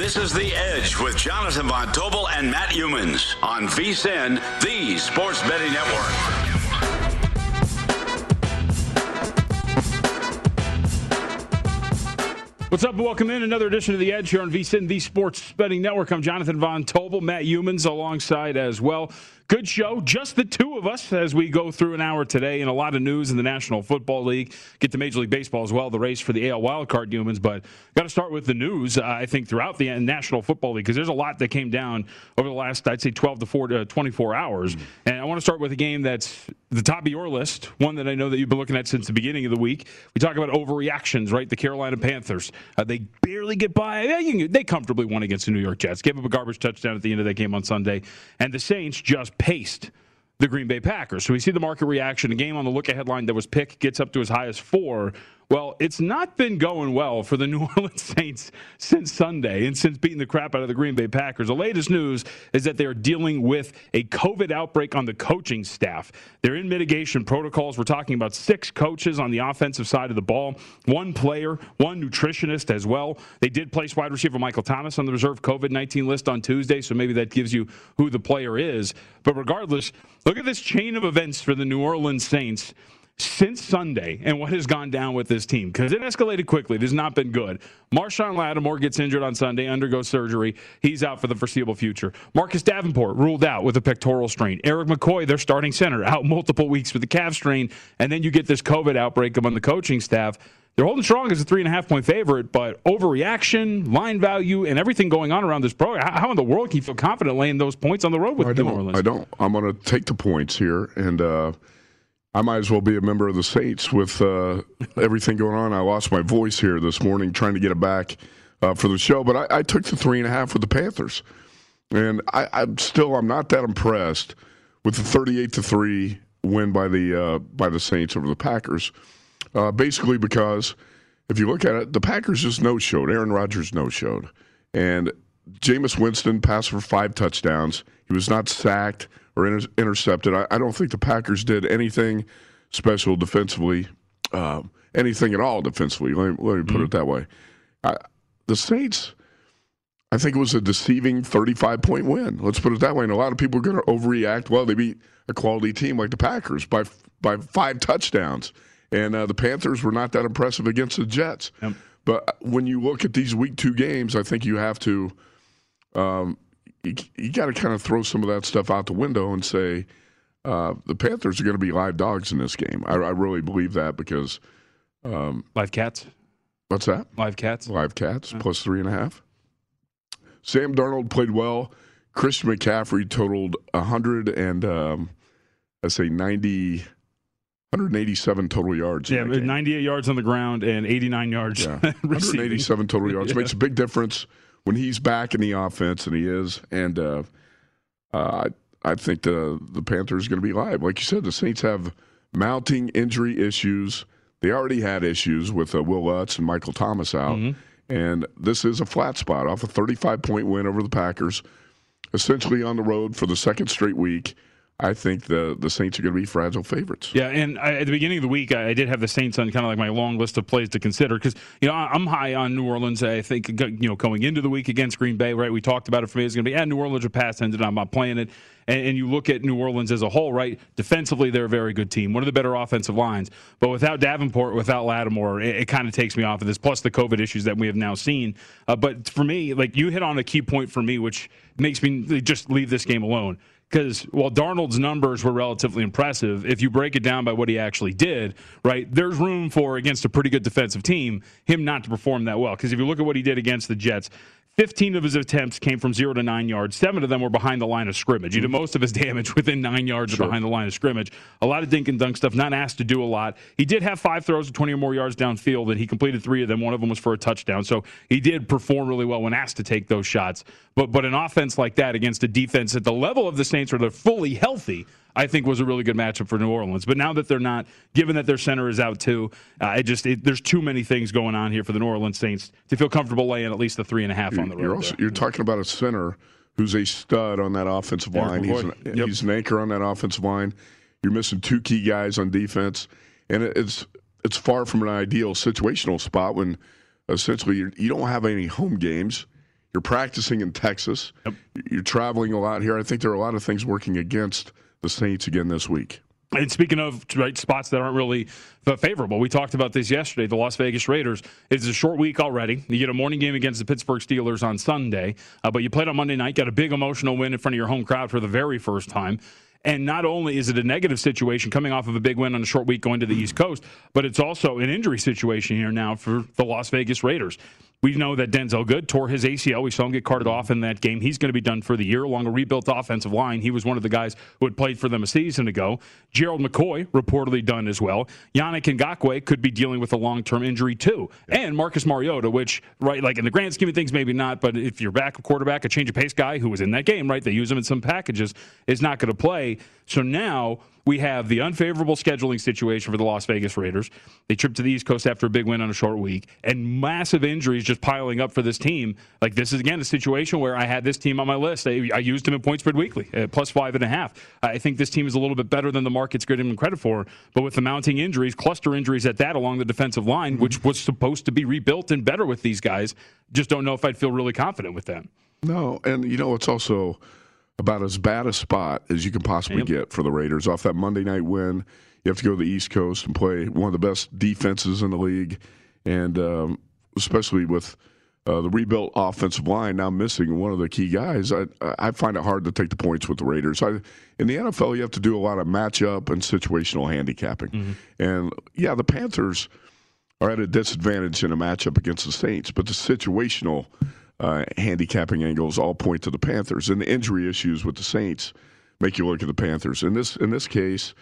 [0.00, 5.42] This is The Edge with Jonathan Von Tobel and Matt Youmans on VSIN, the Sports
[5.42, 6.40] Betting Network.
[12.70, 12.94] What's up?
[12.94, 16.10] Welcome in another edition of The Edge here on VSIN, the Sports Betting Network.
[16.12, 19.12] I'm Jonathan Von Tobel, Matt Youmans alongside as well.
[19.50, 22.70] Good show, just the two of us as we go through an hour today, and
[22.70, 24.54] a lot of news in the National Football League.
[24.78, 27.42] Get to Major League Baseball as well, the race for the AL wildcard Youmans.
[27.42, 27.64] But
[27.96, 28.96] got to start with the news.
[28.96, 32.06] Uh, I think throughout the National Football League because there's a lot that came down
[32.38, 34.76] over the last, I'd say, 12 to 4 to 24 hours.
[34.76, 34.84] Mm-hmm.
[35.06, 37.96] And I want to start with a game that's the top of your list, one
[37.96, 39.88] that I know that you've been looking at since the beginning of the week.
[40.14, 41.48] We talk about overreactions, right?
[41.48, 44.06] The Carolina Panthers, uh, they barely get by.
[44.06, 46.02] They comfortably won against the New York Jets.
[46.02, 48.02] Gave up a garbage touchdown at the end of that game on Sunday,
[48.38, 49.90] and the Saints just paced
[50.38, 51.24] the Green Bay Packers.
[51.24, 52.30] So we see the market reaction.
[52.30, 54.46] A game on the look ahead line that was picked gets up to as high
[54.46, 55.14] as four.
[55.50, 59.98] Well, it's not been going well for the New Orleans Saints since Sunday and since
[59.98, 61.48] beating the crap out of the Green Bay Packers.
[61.48, 65.64] The latest news is that they are dealing with a COVID outbreak on the coaching
[65.64, 66.12] staff.
[66.42, 67.76] They're in mitigation protocols.
[67.76, 72.00] We're talking about six coaches on the offensive side of the ball, one player, one
[72.00, 73.18] nutritionist as well.
[73.40, 76.80] They did place wide receiver Michael Thomas on the reserve COVID 19 list on Tuesday,
[76.80, 77.66] so maybe that gives you
[77.96, 78.94] who the player is.
[79.24, 79.90] But regardless,
[80.24, 82.72] look at this chain of events for the New Orleans Saints
[83.22, 86.76] since Sunday and what has gone down with this team because it escalated quickly.
[86.76, 87.60] It has not been good.
[87.92, 90.56] Marshon Lattimore gets injured on Sunday, undergoes surgery.
[90.80, 92.12] He's out for the foreseeable future.
[92.34, 94.60] Marcus Davenport ruled out with a pectoral strain.
[94.64, 97.70] Erik McCoy, their starting center, out multiple weeks with the calf strain.
[97.98, 100.38] And then you get this COVID outbreak among the coaching staff.
[100.76, 104.64] They're holding strong as a three and a half point favorite, but overreaction, line value,
[104.64, 106.06] and everything going on around this program.
[106.10, 108.48] How in the world can you feel confident laying those points on the road with
[108.48, 108.98] I New Orleans?
[108.98, 109.28] I don't.
[109.38, 111.52] I'm going to take the points here, and uh,
[112.34, 114.62] I might as well be a member of the Saints with uh,
[114.96, 115.72] everything going on.
[115.72, 118.16] I lost my voice here this morning trying to get it back
[118.62, 120.68] uh, for the show, but I, I, took the three and a half with the
[120.68, 121.22] Panthers,
[121.90, 124.34] and I, am still I'm not that impressed
[124.84, 128.92] with the 38 to three win by the uh, by the Saints over the Packers.
[129.54, 130.76] Uh, basically, because
[131.30, 133.10] if you look at it, the Packers just no showed.
[133.10, 134.28] Aaron Rodgers no showed,
[134.72, 135.10] and
[135.60, 137.82] Jameis Winston passed for five touchdowns.
[138.06, 140.34] He was not sacked or inter- intercepted.
[140.34, 142.24] I, I, don't think the Packers did anything
[142.70, 143.88] special defensively,
[144.32, 144.62] uh,
[144.94, 146.14] anything at all defensively.
[146.14, 146.82] Let me, let me put mm-hmm.
[146.84, 147.26] it that way.
[147.84, 147.96] I,
[148.46, 149.14] the Saints,
[150.12, 152.38] I think it was a deceiving 35 point win.
[152.38, 153.04] Let's put it that way.
[153.04, 154.50] And a lot of people are going to overreact.
[154.50, 154.98] Well, they beat
[155.28, 156.84] a quality team like the Packers by
[157.20, 158.52] by five touchdowns,
[158.90, 161.52] and uh, the Panthers were not that impressive against the Jets.
[161.62, 161.74] Yep.
[162.04, 165.12] But when you look at these week two games, I think you have to.
[165.94, 166.38] Um,
[166.82, 169.44] you, you got to kind of throw some of that stuff out the window and
[169.44, 169.86] say
[170.44, 172.82] uh, the Panthers are going to be live dogs in this game.
[172.86, 174.40] I, I, really believe that because
[175.04, 176.06] Um, Live cats.
[176.68, 177.06] what's that?
[177.16, 177.68] Live cats.
[177.68, 179.22] Live cats plus three and a half.
[180.42, 181.72] Sam Darnold played well.
[182.14, 185.10] Christian McCaffrey totaled 100 and um,
[185.84, 186.78] I say 90,
[187.70, 189.10] 187 total yards.
[189.10, 193.36] Yeah, 98 yards on the ground and 89 yards Yeah, 187 total yards Yeah.
[193.38, 194.26] makes a big difference
[194.64, 196.60] when he's back in the offense, and he is.
[196.70, 197.22] And uh,
[198.12, 198.48] uh,
[198.84, 200.82] I I think the the Panthers are going to be live.
[200.82, 201.94] Like you said, the Saints have
[202.32, 204.04] mounting injury issues.
[204.40, 207.92] They already had issues with uh, Wil Lutz and Michael Thomas out, Mm-hmm.
[207.94, 211.42] and this is a flat spot off a 35 point win over the Packers,
[212.14, 214.34] essentially on the road for the second straight week.
[214.82, 217.10] I think the the Saints are going to be fragile favorites.
[217.14, 219.38] Yeah, and I, at the beginning of the week, I, I did have the Saints
[219.38, 222.06] on kind of like my long list of plays to consider because you know I'm
[222.06, 223.02] high on New Orleans.
[223.02, 225.52] I think you know going into the week against Green Bay, right?
[225.52, 226.24] We talked about it for me.
[226.24, 227.60] It's going to be yeah, New Orleans are pass ended.
[227.62, 228.30] I'm not playing it.
[228.66, 230.58] And, and you look at New Orleans as a whole, right?
[230.76, 233.30] Defensively, they're a very good team, one of the better offensive lines.
[233.58, 236.58] But without Davenport, without Lattimore, it, it kind of takes me off of this.
[236.58, 238.34] Plus the COVID issues that we have now seen.
[238.66, 241.28] Uh, but for me, like you hit on a key point for me, which
[241.58, 243.38] makes me just leave this game alone
[243.70, 247.58] because while Darnold's numbers were relatively impressive, if you break it down by what he
[247.58, 248.34] actually did,
[248.64, 252.38] right, there's room for against a pretty good defensive team him not to perform that
[252.38, 252.56] well.
[252.56, 254.10] Because if you look at what he did against the Jets.
[254.56, 256.76] 15 of his attempts came from zero to nine yards.
[256.76, 258.34] Seven of them were behind the line of scrimmage.
[258.34, 258.52] He did hmm.
[258.52, 261.12] most of his damage within nine yards or behind the line of scrimmage.
[261.40, 263.36] A lot of dink and dunk stuff, not asked to do a lot.
[263.56, 266.42] He did have five throws of 20 or more yards downfield, and he completed three
[266.42, 266.60] of them.
[266.60, 267.64] One of them was for a touchdown.
[267.64, 270.44] So he did perform really well when asked to take those shots.
[270.74, 273.72] But but an offense like that against a defense at the level of the Saints
[273.72, 276.84] where they're fully healthy, I think was a really good matchup for New Orleans.
[276.84, 279.30] But now that they're not, given that their center is out too,
[279.60, 282.18] uh, I just it, there's too many things going on here for the New Orleans
[282.18, 284.62] Saints to feel comfortable laying at least the three and a half on the road.
[284.62, 286.16] You're also you're talking about a center
[286.56, 288.44] who's a stud on that offensive line.
[288.44, 289.06] He's an, Yep.
[289.08, 290.52] he's an anchor on that offensive line.
[291.02, 292.86] You're missing two key guys on defense,
[293.28, 293.86] and it- it's
[294.24, 296.58] it's far from an ideal situational spot when
[297.08, 299.26] essentially you're, you don't have any home games.
[299.72, 301.12] You're practicing in Texas.
[301.70, 302.76] You're traveling a lot here.
[302.78, 306.00] I think there are a lot of things working against the Saints again this week.
[306.32, 308.28] And speaking of right spots that aren't really
[308.78, 310.28] favorable, we talked about this yesterday.
[310.28, 311.22] The Las Vegas Raiders.
[311.50, 312.64] It's a short week already.
[312.68, 315.88] You get a morning game against the Pittsburgh Steelers on Sunday, uh, but you played
[315.88, 316.36] on Monday night.
[316.36, 318.88] Got a big emotional win in front of your home crowd for the very first
[318.88, 319.18] time.
[319.64, 322.42] And not only is it a negative situation coming off of a big win on
[322.42, 325.72] a short week going to the East Coast, but it's also an injury situation here
[325.72, 327.38] now for the Las Vegas Raiders.
[327.82, 329.62] We know that Denzelle Good tore his ACL.
[329.62, 331.00] We saw him get carted off in that game.
[331.00, 333.40] He's going to be done for the year along a rebuilt offensive line.
[333.40, 335.80] He was one of the guys who had played for them a season ago.
[336.12, 338.06] Gerald McCoy reportedly done as well.
[338.34, 341.08] Yannick Ngakoue could be dealing with a long-term injury too.
[341.30, 344.58] And Marcus Mariota, which, right, like in the grand scheme of things, maybe not, but
[344.58, 347.10] if you're back a quarterback, a change of pace guy who was in that game,
[347.10, 348.34] right, they use him in some packages,
[348.66, 349.56] is not going to play.
[349.86, 350.58] So now
[350.90, 353.92] we have the unfavorable scheduling situation for the Las Vegas Raiders.
[354.26, 356.80] They trip to the East Coast after a big win on a short week, and
[356.80, 358.96] massive injuries just piling up for this team.
[359.22, 361.68] Like this is again a situation where I had this team on my list.
[361.68, 364.14] I, I used them in Point Spread Weekly, uh, plus five and a half.
[364.42, 366.80] I think this team is a little bit better than the market's giving them credit
[366.80, 367.06] for.
[367.34, 370.80] But with the mounting injuries, cluster injuries at that along the defensive line, which was
[370.80, 372.96] supposed to be rebuilt and better with these guys,
[373.30, 375.08] just don't know if I'd feel really confident with them.
[375.44, 376.98] No, and you know it's also
[377.60, 380.74] about as bad a spot as you can possibly get for the Raiders off that
[380.74, 381.64] Monday night win.
[382.04, 384.82] You have to go to the East Coast and play one of the best defenses
[384.82, 385.38] in the league,
[385.84, 386.58] and um,
[386.96, 387.76] especially with
[388.26, 391.44] uh, the rebuilt offensive line now missing one of the key guys, I,
[391.78, 393.62] I find it hard to take the points with the Raiders.
[393.62, 393.80] I,
[394.18, 398.32] in the NFL, you have to do a lot of matchup and situational handicapping, and
[398.54, 399.48] yeah, the Panthers
[400.22, 403.66] are at a disadvantage in a matchup against the Saints, but the situational
[404.20, 408.32] uh, handicapping angles all point to the Panthers, and the injury issues with the Saints
[408.78, 409.82] make you look at the Panthers.
[409.82, 410.94] In this in this case,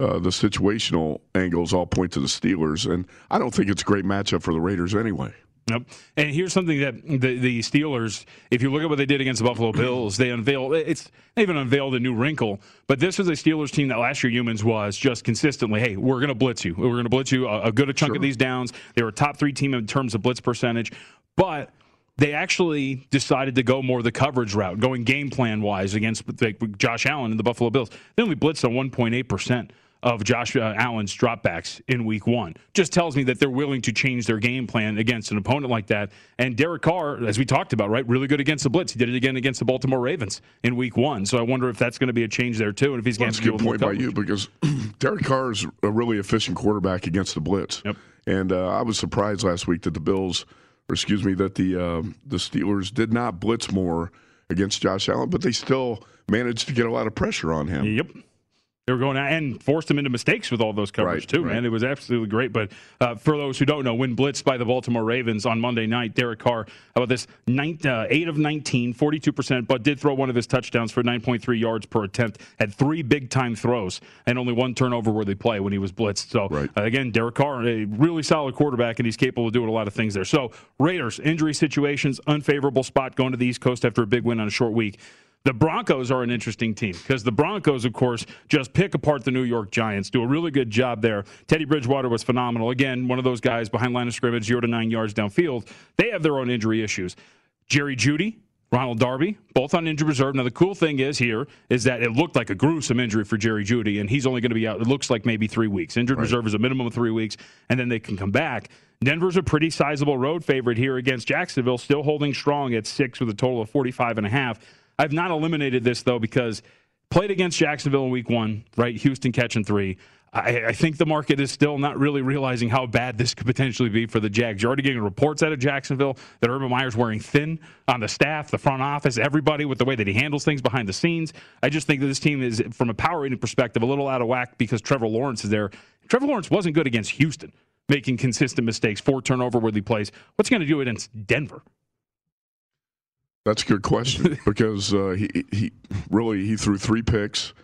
[0.00, 3.86] uh, the situational angles all point to the Steelers, and I don't think it's a
[3.86, 5.32] great matchup for the Raiders anyway.
[5.70, 5.82] Yep.
[6.16, 9.42] And here's something that the, the Steelers, if you look at what they did against
[9.42, 12.60] the Buffalo Bills, they unveiled it's they even unveiled a new wrinkle.
[12.86, 16.20] But this was a Steelers team that last year Youmans was just consistently, hey, we're
[16.20, 16.74] going to blitz you.
[16.76, 18.72] We're going to blitz you a, a good chunk of these downs.
[18.94, 20.92] They were a top three team in terms of blitz percentage,
[21.36, 21.70] but
[22.18, 26.78] they actually decided to go more the coverage route, going game plan wise against like,
[26.78, 27.90] Josh Allen and the Buffalo Bills.
[28.16, 29.72] They only blitzed on 1.8 percent
[30.02, 32.54] of Josh uh, Allen's dropbacks in week one.
[32.72, 35.88] Just tells me that they're willing to change their game plan against an opponent like
[35.88, 36.12] that.
[36.38, 38.92] And Derek Carr, as we talked about, right, really good against the blitz.
[38.92, 41.26] He did it again against the Baltimore Ravens in week one.
[41.26, 43.18] So I wonder if that's going to be a change there too, and if he's
[43.18, 44.48] going that's to a good point by you because
[45.00, 47.82] Derek Carr is a really efficient quarterback against the blitz.
[47.84, 47.96] Yep.
[48.26, 50.44] And uh, I was surprised last week that the Bills,
[50.88, 54.10] or excuse me, that the um the Steelers did not blitz more
[54.50, 57.84] against Josh Allen, but they still managed to get a lot of pressure on him.
[57.84, 58.06] Yep.
[58.88, 61.44] They were going out and forced him into mistakes with all those coverage Right, too,
[61.44, 61.56] right.
[61.56, 61.66] man.
[61.66, 62.54] It was absolutely great.
[62.54, 65.86] But uh, for those who don't know, when blitzed by the Baltimore Ravens on Monday
[65.86, 66.64] night, Derek Carr,
[66.94, 67.26] how about this?
[67.46, 71.60] Nine, uh, 8 of 19, 42%, but did throw one of his touchdowns for 9.3
[71.60, 72.40] yards per attempt.
[72.58, 76.30] Had three big time throws and only one turnover worthy play when he was blitzed.
[76.30, 76.70] So, Right.
[76.74, 79.86] uh, again, Derek Carr, a really solid quarterback, and he's capable of doing a lot
[79.86, 80.24] of things there.
[80.24, 84.40] So, Raiders, injury situations, unfavorable spot going to the East Coast after a big win
[84.40, 84.98] on a short week.
[85.44, 89.30] The Broncos are an interesting team because the Broncos, of course, just pick apart the
[89.30, 91.24] New York Giants, do a really good job there.
[91.46, 92.70] Teddy Bridgewater was phenomenal.
[92.70, 95.68] Again, one of those guys behind line of scrimmage, zero to nine yards downfield.
[95.96, 97.16] They have their own injury issues.
[97.66, 98.38] Jerry Jeudy,
[98.70, 100.34] Ronald Darby, both on injured reserve.
[100.34, 103.38] Now, the cool thing is here is that it looked like a gruesome injury for
[103.38, 105.96] Jerry Jeudy, and he's only going to be out, it looks like maybe three weeks.
[105.96, 107.36] Injured reserve is a minimum of three weeks,
[107.70, 108.68] and then they can come back.
[109.02, 113.30] Denver's a pretty sizable road favorite here against Jacksonville, still holding strong at six with
[113.30, 114.58] a total of 45 and a half.
[114.98, 116.62] I've not eliminated this, though, because
[117.10, 118.96] played against Jacksonville in week one, right?
[118.96, 119.98] Houston catching three.
[120.32, 123.88] I, I think the market is still not really realizing how bad this could potentially
[123.88, 124.62] be for the Jags.
[124.62, 128.50] You're already getting reports out of Jacksonville that Urban Meyer's wearing thin on the staff,
[128.50, 131.32] the front office, everybody with the way that he handles things behind the scenes.
[131.62, 134.20] I just think that this team is, from a power rating perspective, a little out
[134.20, 135.70] of whack because Trevor Lawrence is there.
[136.08, 137.52] Trevor Lawrence wasn't good against Houston,
[137.88, 140.12] making consistent mistakes, four turnover worthy plays.
[140.36, 141.62] What's going to do against Denver?
[143.48, 145.72] That's a good question because uh, he he
[146.10, 147.54] really he threw three picks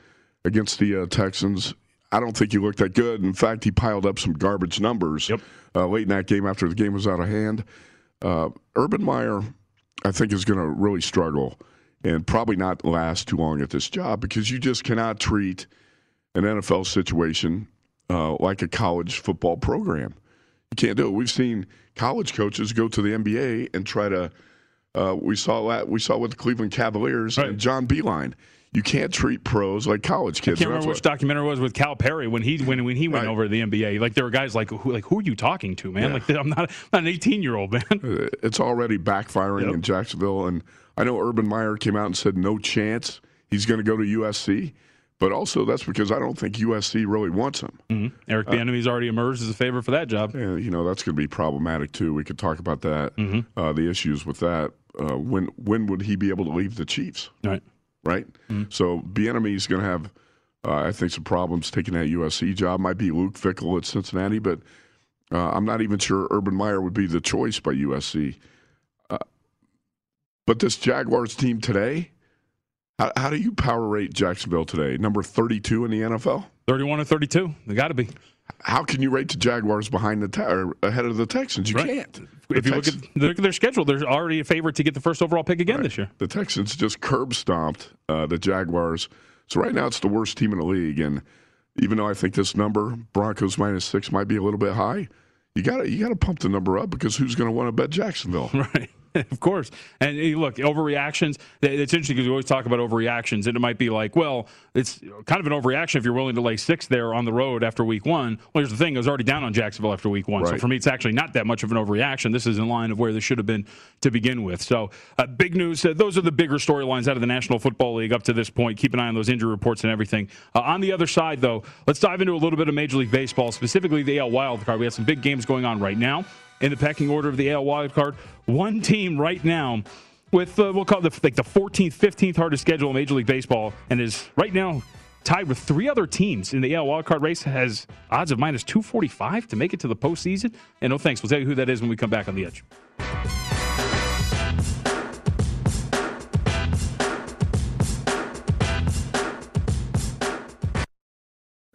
[0.46, 1.74] against the uh, Texans.
[2.10, 3.22] I don't think he looked that good.
[3.22, 5.40] In fact, he piled up some garbage numbers Yep.
[5.74, 7.64] uh, late in that game after the game was out of hand.
[8.22, 9.42] Uh, Urban Meyer,
[10.06, 11.58] I think, is going to really struggle
[12.02, 15.66] and probably not last too long at this job because you just cannot treat
[16.34, 17.68] an NFL situation
[18.08, 20.14] uh, like a college football program.
[20.70, 21.12] You can't do it.
[21.12, 24.30] We've seen college coaches go to the NBA and try to.
[24.94, 25.88] Uh, we saw that.
[25.88, 27.48] We saw with the Cleveland Cavaliers Right.
[27.48, 28.34] and John Beilein.
[28.72, 30.60] You can't treat pros like college kids.
[30.60, 33.24] I can't remember which documentary it was with Calipari when he when when he went
[33.26, 33.30] Right.
[33.30, 34.00] over to the NBA.
[34.00, 36.10] Like there were guys like who like who are you talking to, man?
[36.10, 36.12] Yeah.
[36.14, 37.82] Like I'm not I'm not an 18 year old man.
[37.92, 39.74] Uh, it's already backfiring Yep.
[39.74, 40.46] in Jacksonville.
[40.46, 40.64] And
[40.96, 44.02] I know Urban Meyer came out and said no chance he's going to go to
[44.02, 44.72] USC.
[45.20, 48.12] But also, that's because I don't think USC really wants him.
[48.28, 50.34] Eric the Bieniemy's already emerged as a favorite for that job.
[50.34, 52.12] And, you know, that's going to be problematic, too.
[52.12, 53.58] We could talk about that, Mm-hmm.
[53.58, 54.72] uh, the issues with that.
[54.98, 57.62] Uh, when when would he be able to leave the Chiefs, right.
[58.04, 58.26] right?
[58.48, 58.64] Mm-hmm.
[58.70, 60.10] So Bieniemy's going to have,
[60.64, 62.80] uh, I think, some problems taking that USC job.
[62.80, 64.60] Might be Luke Fickell at Cincinnati, but
[65.32, 68.36] uh, I'm not even sure Urban Meyer would be the choice by USC.
[69.10, 69.18] Uh,
[70.46, 72.12] but this Jaguars team today,
[72.98, 74.96] how, how do you power rate Jacksonville today?
[74.96, 76.44] Number 32 in the NFL?
[76.68, 77.54] 31 or 32.
[77.66, 78.08] They got to be.
[78.60, 81.70] How can you rate the Jaguars behind the or ahead of the Texans?
[81.70, 81.86] You Right.
[81.86, 82.28] can't.
[82.50, 84.92] If The you look at, look at their schedule, they're already a favorite to get
[84.94, 86.10] the first overall pick again this year.
[86.18, 89.08] the Texans just curb stomped uh, the Jaguars.
[89.46, 91.22] So right now it's the worst team in the league, and
[91.76, 95.08] even though I think this number Broncos minus six might be a little bit high,
[95.54, 97.68] you got to you got to pump the number up because who's going to want
[97.68, 98.50] to bet Jacksonville?
[98.54, 98.90] Right.
[99.30, 99.70] of course.
[100.00, 103.46] And look, overreactions, it's interesting because we always talk about overreactions.
[103.46, 106.40] And it might be like, well, it's kind of an overreaction if you're willing to
[106.40, 108.38] lay six there on the road after week one.
[108.52, 110.44] Well, here's the thing I was already down on Jacksonville after week one.
[110.46, 112.32] So for me, it's actually not that much of an overreaction.
[112.32, 113.66] This is in line of where this should have been
[114.00, 114.60] to begin with.
[114.60, 115.84] So, uh, big news.
[115.84, 118.50] Uh, those are the bigger storylines out of the National Football League up to this
[118.50, 118.78] point.
[118.78, 120.28] Keep an eye on those injury reports and everything.
[120.54, 123.10] Uh, on the other side, though, let's dive into a little bit of Major League
[123.10, 124.80] Baseball, specifically the AL Wild Card.
[124.80, 126.24] We have some big games going on right now
[126.60, 128.14] in the pecking order of the AL Wild Card.
[128.46, 129.82] One team right now
[130.34, 133.26] with uh, we'll call it the, like the 14th, 15th hardest schedule in Major League
[133.26, 134.82] Baseball, and is right now
[135.22, 137.42] tied with three other teams in the AL wildcard race.
[137.42, 140.52] Has odds of minus 245 to make it to the postseason.
[140.80, 141.22] And no thanks.
[141.22, 142.64] We'll tell you who that is when we come back on the edge.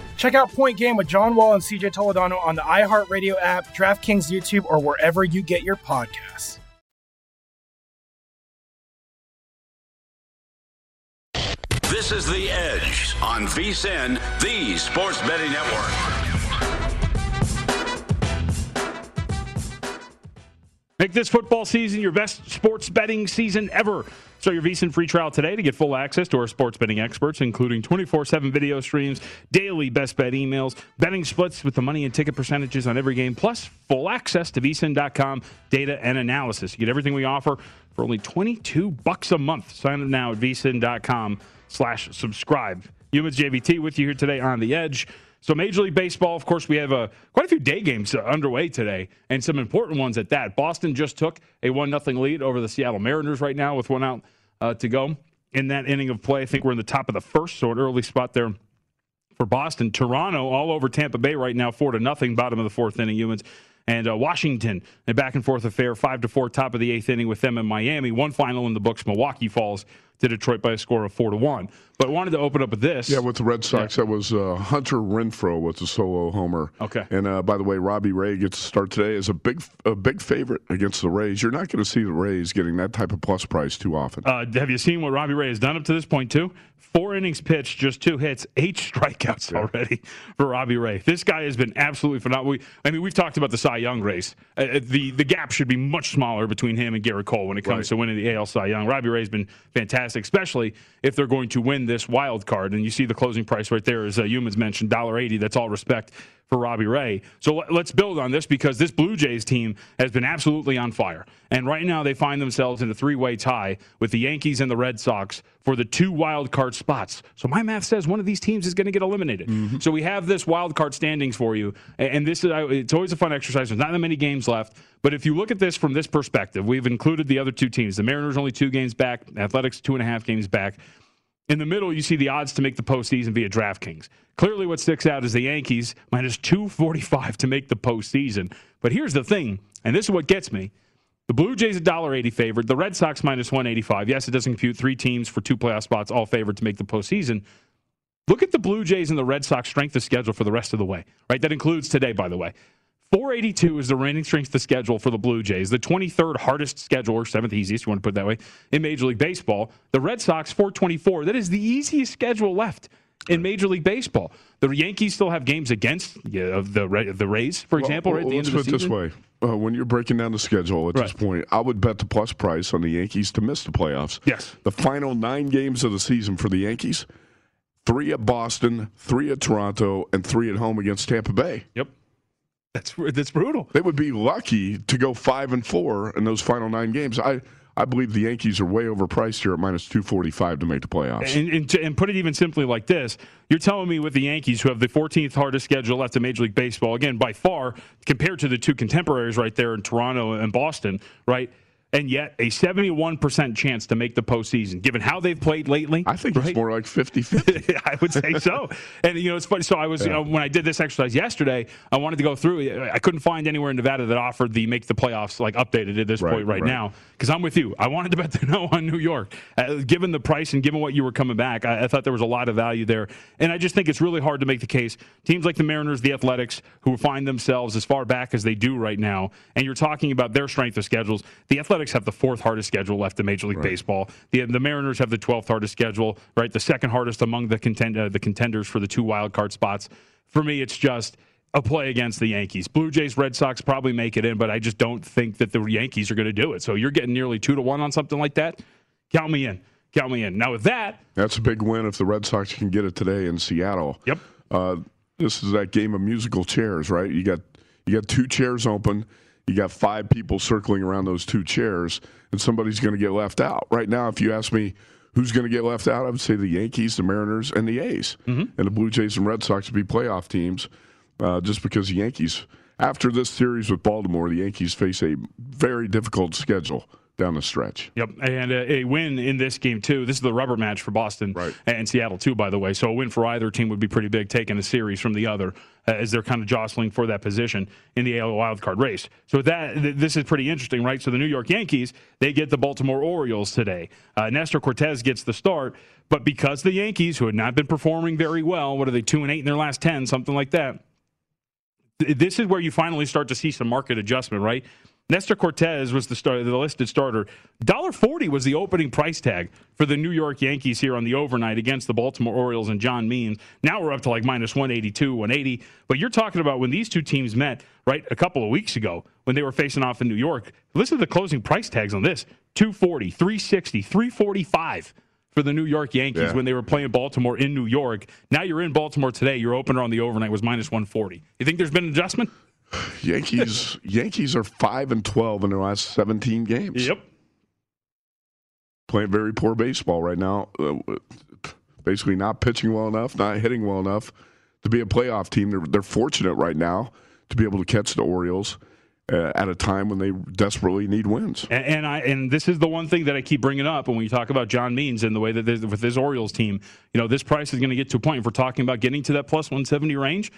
[0.21, 4.29] Check out Point Game with John Wall and CJ Toledano on the iHeartRadio app, DraftKings
[4.31, 6.59] YouTube, or wherever you get your podcasts.
[11.89, 16.10] This is The Edge on VSIN, the Sports Betting Network.
[21.01, 24.05] Make this football season your best sports betting season ever.
[24.37, 27.41] Start your VSiN free trial today to get full access to our sports betting experts,
[27.41, 29.19] including 24 7 video streams,
[29.51, 33.33] daily best bet emails, betting splits with the money and ticket percentages on every game,
[33.33, 36.73] plus full access to VSiN.com data and analysis.
[36.73, 37.57] You get everything we offer
[37.95, 39.73] for only 22 bucks a month.
[39.73, 42.83] Sign up now at VSiN.com slash subscribe.
[43.11, 45.07] Youmans JVT with you here today on The Edge.
[45.43, 48.69] So Major League Baseball, of course, we have uh, quite a few day games underway
[48.69, 50.55] today, and some important ones at that.
[50.55, 54.03] Boston just took a one nothing lead over the Seattle Mariners right now with one
[54.03, 54.21] out
[54.61, 55.17] uh, to go
[55.51, 56.43] in that inning of play.
[56.43, 58.53] I think we're in the top of the first, so an early spot there
[59.35, 59.89] for Boston.
[59.89, 63.17] Toronto all over Tampa Bay right now, four to nothing, bottom of the fourth inning.
[63.17, 63.41] Youmans
[63.87, 67.09] and uh, Washington, a back and forth affair, five to four, top of the eighth
[67.09, 68.11] inning with them in Miami.
[68.11, 69.07] One final in the books.
[69.07, 69.85] Milwaukee falls
[70.21, 71.69] to Detroit by a score of four to one.
[71.97, 73.09] But I wanted to open up with this.
[73.09, 76.71] Yeah, with the Red Sox, that was uh, Hunter Renfroe was a solo homer.
[76.81, 77.05] Okay.
[77.11, 79.93] And uh, by the way, Robbie Ray gets to start today as a big a
[79.95, 81.43] big favorite against the Rays.
[81.43, 84.23] You're not going to see the Rays getting that type of plus price too often.
[84.25, 86.51] Uh, have you seen what Robbie Ray has done up to this point, too?
[86.77, 90.01] Four innings pitched, just two hits, eight strikeouts already
[90.37, 90.97] for Robbie Ray.
[90.97, 92.51] This guy has been absolutely phenomenal.
[92.51, 94.35] We, I mean, we've talked about the Cy Young race.
[94.57, 97.57] Uh, uh, the the gap should be much smaller between him and Gerrit Cole when
[97.57, 97.85] it comes Right.
[97.85, 98.87] to winning the AL Cy Young.
[98.87, 102.73] Robbie Ray's been fantastic, especially if they're going to win this wild card.
[102.73, 105.39] And you see the closing price right there, as uh, Youmans mentioned, $1.80.
[105.39, 106.11] That's all respect
[106.51, 107.21] for Robbie Ray.
[107.39, 110.91] So let- let's build on this because this Blue Jays team has been absolutely on
[110.91, 111.25] fire.
[111.49, 114.69] And right now they find themselves in a three way tie with the Yankees and
[114.69, 117.23] the Red Sox for the two wild card spots.
[117.37, 119.47] So my math says one of these teams is going to get eliminated.
[119.47, 119.79] Mm-hmm.
[119.79, 121.73] So we have this wild card standings for you.
[121.97, 123.69] And this is, it's always a fun exercise.
[123.69, 124.75] There's not that many games left.
[125.03, 127.95] But if you look at this from this perspective, we've included the other two teams.
[127.95, 130.75] The Mariners only two games back, Athletics two and a half games back.
[131.51, 134.07] In the middle, you see the odds to make the postseason via DraftKings.
[134.37, 138.53] Clearly, what sticks out is the Yankees minus 245 to make the postseason.
[138.79, 140.71] But here's the thing, and this is what gets me.
[141.27, 142.67] The Blue Jays $1.80 favored.
[142.67, 144.07] The Red Sox minus 185.
[144.07, 146.85] Yes, it doesn't compute three teams for two playoff spots, all favored to make the
[146.85, 147.43] postseason.
[148.29, 150.71] Look at the Blue Jays and the Red Sox strength of schedule for the rest
[150.71, 151.41] of the way, right?
[151.41, 152.53] That includes today, by the way.
[153.11, 156.79] 482 is the reigning strength of the schedule for the Blue Jays, the 23rd hardest
[156.79, 158.37] schedule, or seventh easiest, you want to put it that way,
[158.71, 159.71] in Major League Baseball.
[159.91, 161.25] The Red Sox, 424.
[161.25, 162.87] That is the easiest schedule left
[163.29, 164.31] in Major League Baseball.
[164.61, 168.27] The Yankees still have games against yeah, of the the Rays, for example, Well, right
[168.27, 169.11] at the let's put it this way:
[169.43, 172.31] uh, when you're breaking down the schedule at this point, I would bet the plus
[172.31, 174.19] price on the Yankees to miss the playoffs.
[174.25, 174.55] Yes.
[174.63, 177.05] The final nine games of the season for the Yankees:
[177.85, 181.65] three at Boston, three at Toronto, and three at home against Tampa Bay.
[181.75, 181.89] Yep.
[182.73, 183.69] That's that's brutal.
[183.73, 187.19] They would be lucky to go five and four in those final nine games.
[187.19, 187.41] I
[187.75, 190.81] I believe the Yankees are way overpriced here at minus two forty five to make
[190.81, 191.35] the playoffs.
[191.35, 193.17] And, and, to- and put it even simply like this:
[193.49, 196.43] You're telling me with the Yankees, who have the 14th hardest schedule left in Major
[196.43, 200.53] League Baseball, again by far compared to the two contemporaries right there in Toronto and
[200.53, 201.51] Boston, right?
[201.93, 206.03] And yet a 71% chance to make the postseason, given how they've played lately.
[206.07, 207.75] I think it's more like 50 50.
[207.85, 208.69] I would say so.
[209.03, 209.63] And you know, it's funny.
[209.63, 212.33] So I was, you know, when I did this exercise yesterday, I wanted to go
[212.35, 212.81] through.
[212.89, 216.07] I couldn't find anywhere in Nevada that offered the make the playoffs like updated at
[216.07, 216.67] this Right, point right, right.
[216.67, 216.93] now.
[217.21, 217.75] Because I'm with you.
[217.77, 220.79] I wanted to bet the no on New York, uh, given the price and given
[220.79, 221.65] what you were coming back.
[221.65, 224.01] I, I thought there was a lot of value there, and I just think it's
[224.01, 224.97] really hard to make the case.
[225.23, 228.75] Teams like the Mariners, the Athletics, who find themselves as far back as they do
[228.75, 231.21] right now, and you're talking about their strength of schedules.
[231.49, 234.09] The Athletics have the fourth hardest schedule left in Major League Baseball.
[234.31, 236.51] The the Mariners have the 12th hardest schedule, right?
[236.51, 239.89] The second hardest among the contend uh, the contenders for the two wild card spots.
[240.25, 241.17] For me, it's just
[241.53, 242.67] a play against the Yankees.
[242.67, 245.61] Blue Jays, Red Sox probably make it in, but I just don't think that the
[245.63, 246.61] Yankees are going to do it.
[246.63, 248.59] So you're getting nearly two to one on something like that.
[249.11, 249.61] Count me in.
[249.93, 250.37] Count me in.
[250.37, 253.25] Now with that, That's a big win if the Red Sox can get it today
[253.25, 253.99] in Seattle.
[254.05, 254.19] Yep.
[254.49, 254.75] Uh,
[255.17, 257.11] this is that game of musical chairs, right?
[257.11, 257.39] You got
[257.85, 259.05] you got two chairs open.
[259.47, 261.99] You got five people circling around those two chairs,
[262.31, 263.67] and somebody's going to get left out.
[263.71, 264.73] Right now, if you ask me
[265.13, 267.79] who's going to get left out, I would say the Yankees, the Mariners, and the
[267.79, 268.43] A's, Mm-hmm.
[268.57, 270.69] and the Blue Jays and Red Sox would be playoff teams.
[271.21, 272.45] Uh, just because the Yankees,
[272.79, 276.89] after this series with Baltimore, the Yankees face a very difficult schedule
[277.21, 277.91] down the stretch.
[277.95, 280.05] Yep, and a, a win in this game too.
[280.05, 281.35] This is the rubber match for Boston
[281.67, 282.73] and Seattle too, by the way.
[282.73, 285.27] So a win for either team would be pretty big, taking a series from the
[285.27, 285.53] other
[285.87, 289.07] uh, as they're kind of jostling for that position in the AL wildcard race.
[289.27, 290.99] So that th- this is pretty interesting, right?
[290.99, 293.89] So the New York Yankees they get the Baltimore Orioles today.
[294.17, 295.75] Uh, Nestor Cortes gets the start,
[296.09, 299.21] but because the Yankees, who had not been performing very well, what are they two
[299.21, 300.81] and eight in their last ten, something like that th-
[302.09, 304.63] this is where you finally start to see some market adjustment, right?
[305.11, 307.25] Nestor Cortes was the the listed starter.
[307.65, 311.57] $1.40 was the opening price tag for the New York Yankees here on the overnight
[311.57, 313.37] against the Baltimore Orioles and John Means.
[313.61, 315.63] Now we're up to like minus 182, 180.
[315.89, 319.03] But you're talking about when these two teams met, right, a couple of weeks ago
[319.25, 320.53] when they were facing off in New York.
[320.75, 324.93] Listen to the closing price tags on this 240, 360, 345
[325.31, 326.33] for the New York Yankees Yeah.
[326.33, 328.05] when they were playing Baltimore in New York.
[328.31, 329.37] Now you're in Baltimore today.
[329.37, 331.23] Your opener on the overnight was minus 140.
[331.39, 332.29] You think there's been an adjustment?
[333.01, 336.87] Yankees Yankees are five and twelve in their last seventeen games.
[336.87, 336.99] Yep.
[338.87, 340.49] Playing very poor baseball right now.
[340.59, 340.75] Uh,
[341.83, 344.11] basically, not pitching well enough, not hitting well enough
[344.63, 345.49] to be a playoff team.
[345.49, 346.91] They're, they're fortunate right now
[347.29, 348.57] to be able to catch the Orioles
[349.11, 351.45] uh, at a time when they desperately need wins.
[351.49, 353.97] And, and I and this is the one thing that I keep bringing up when
[353.97, 356.61] we talk about John Means and the way that with this Orioles team,
[356.93, 358.19] you know, this price is going to get to a point.
[358.19, 360.31] If we're talking about getting to that plus 170 range,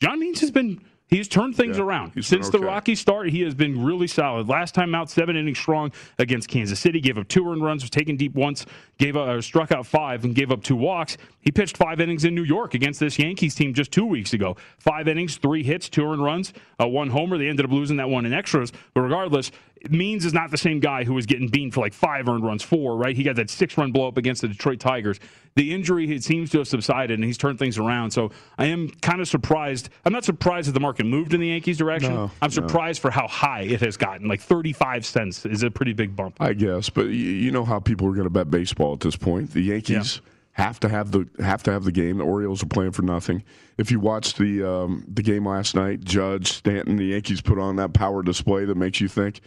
[0.00, 2.58] John Means has been he's turned things around he's been since the.
[2.58, 3.28] Rocky start.
[3.28, 4.48] He has been really solid.
[4.48, 7.90] Last time out, seven innings strong against Kansas City, gave up two earned runs, was
[7.90, 8.64] taken deep once,
[8.98, 11.16] gave up, or struck out five, and gave up two walks.
[11.40, 14.56] He pitched five innings in New York against this Yankees team just two weeks ago.
[14.78, 17.36] Five innings, three hits, two earned runs, uh, one homer.
[17.36, 19.50] They ended up losing that one in extras, but regardless.
[19.90, 22.62] Means is not the same guy who was getting beaten for like five earned runs,
[22.62, 23.16] four, right?
[23.16, 25.18] He got that six run blow up against the Detroit Tigers.
[25.54, 28.10] The injury seems to have subsided and he's turned things around.
[28.12, 29.88] So I am kind of surprised.
[30.04, 32.14] I'm not surprised that the market moved in the Yankees' direction.
[32.14, 32.54] No, I'm no.
[32.54, 34.28] surprised for how high it has gotten.
[34.28, 36.36] Like 35 cents is a pretty big bump.
[36.40, 39.52] I guess, but you know how people are going to bet baseball at this point.
[39.52, 40.20] The Yankees
[40.52, 42.18] have to have the have to have the game.
[42.18, 43.42] The Orioles are playing for nothing.
[43.78, 47.76] If you watched the um, the game last night, Judge Stanton, the Yankees put on
[47.76, 49.40] that power display that makes you think,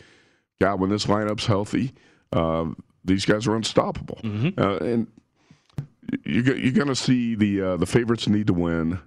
[0.59, 1.93] God, when this lineup's healthy,
[2.31, 2.65] uh,
[3.03, 4.19] these guys are unstoppable.
[4.57, 5.07] Uh, and
[6.23, 8.99] you you're going to see the uh, the favorites need to win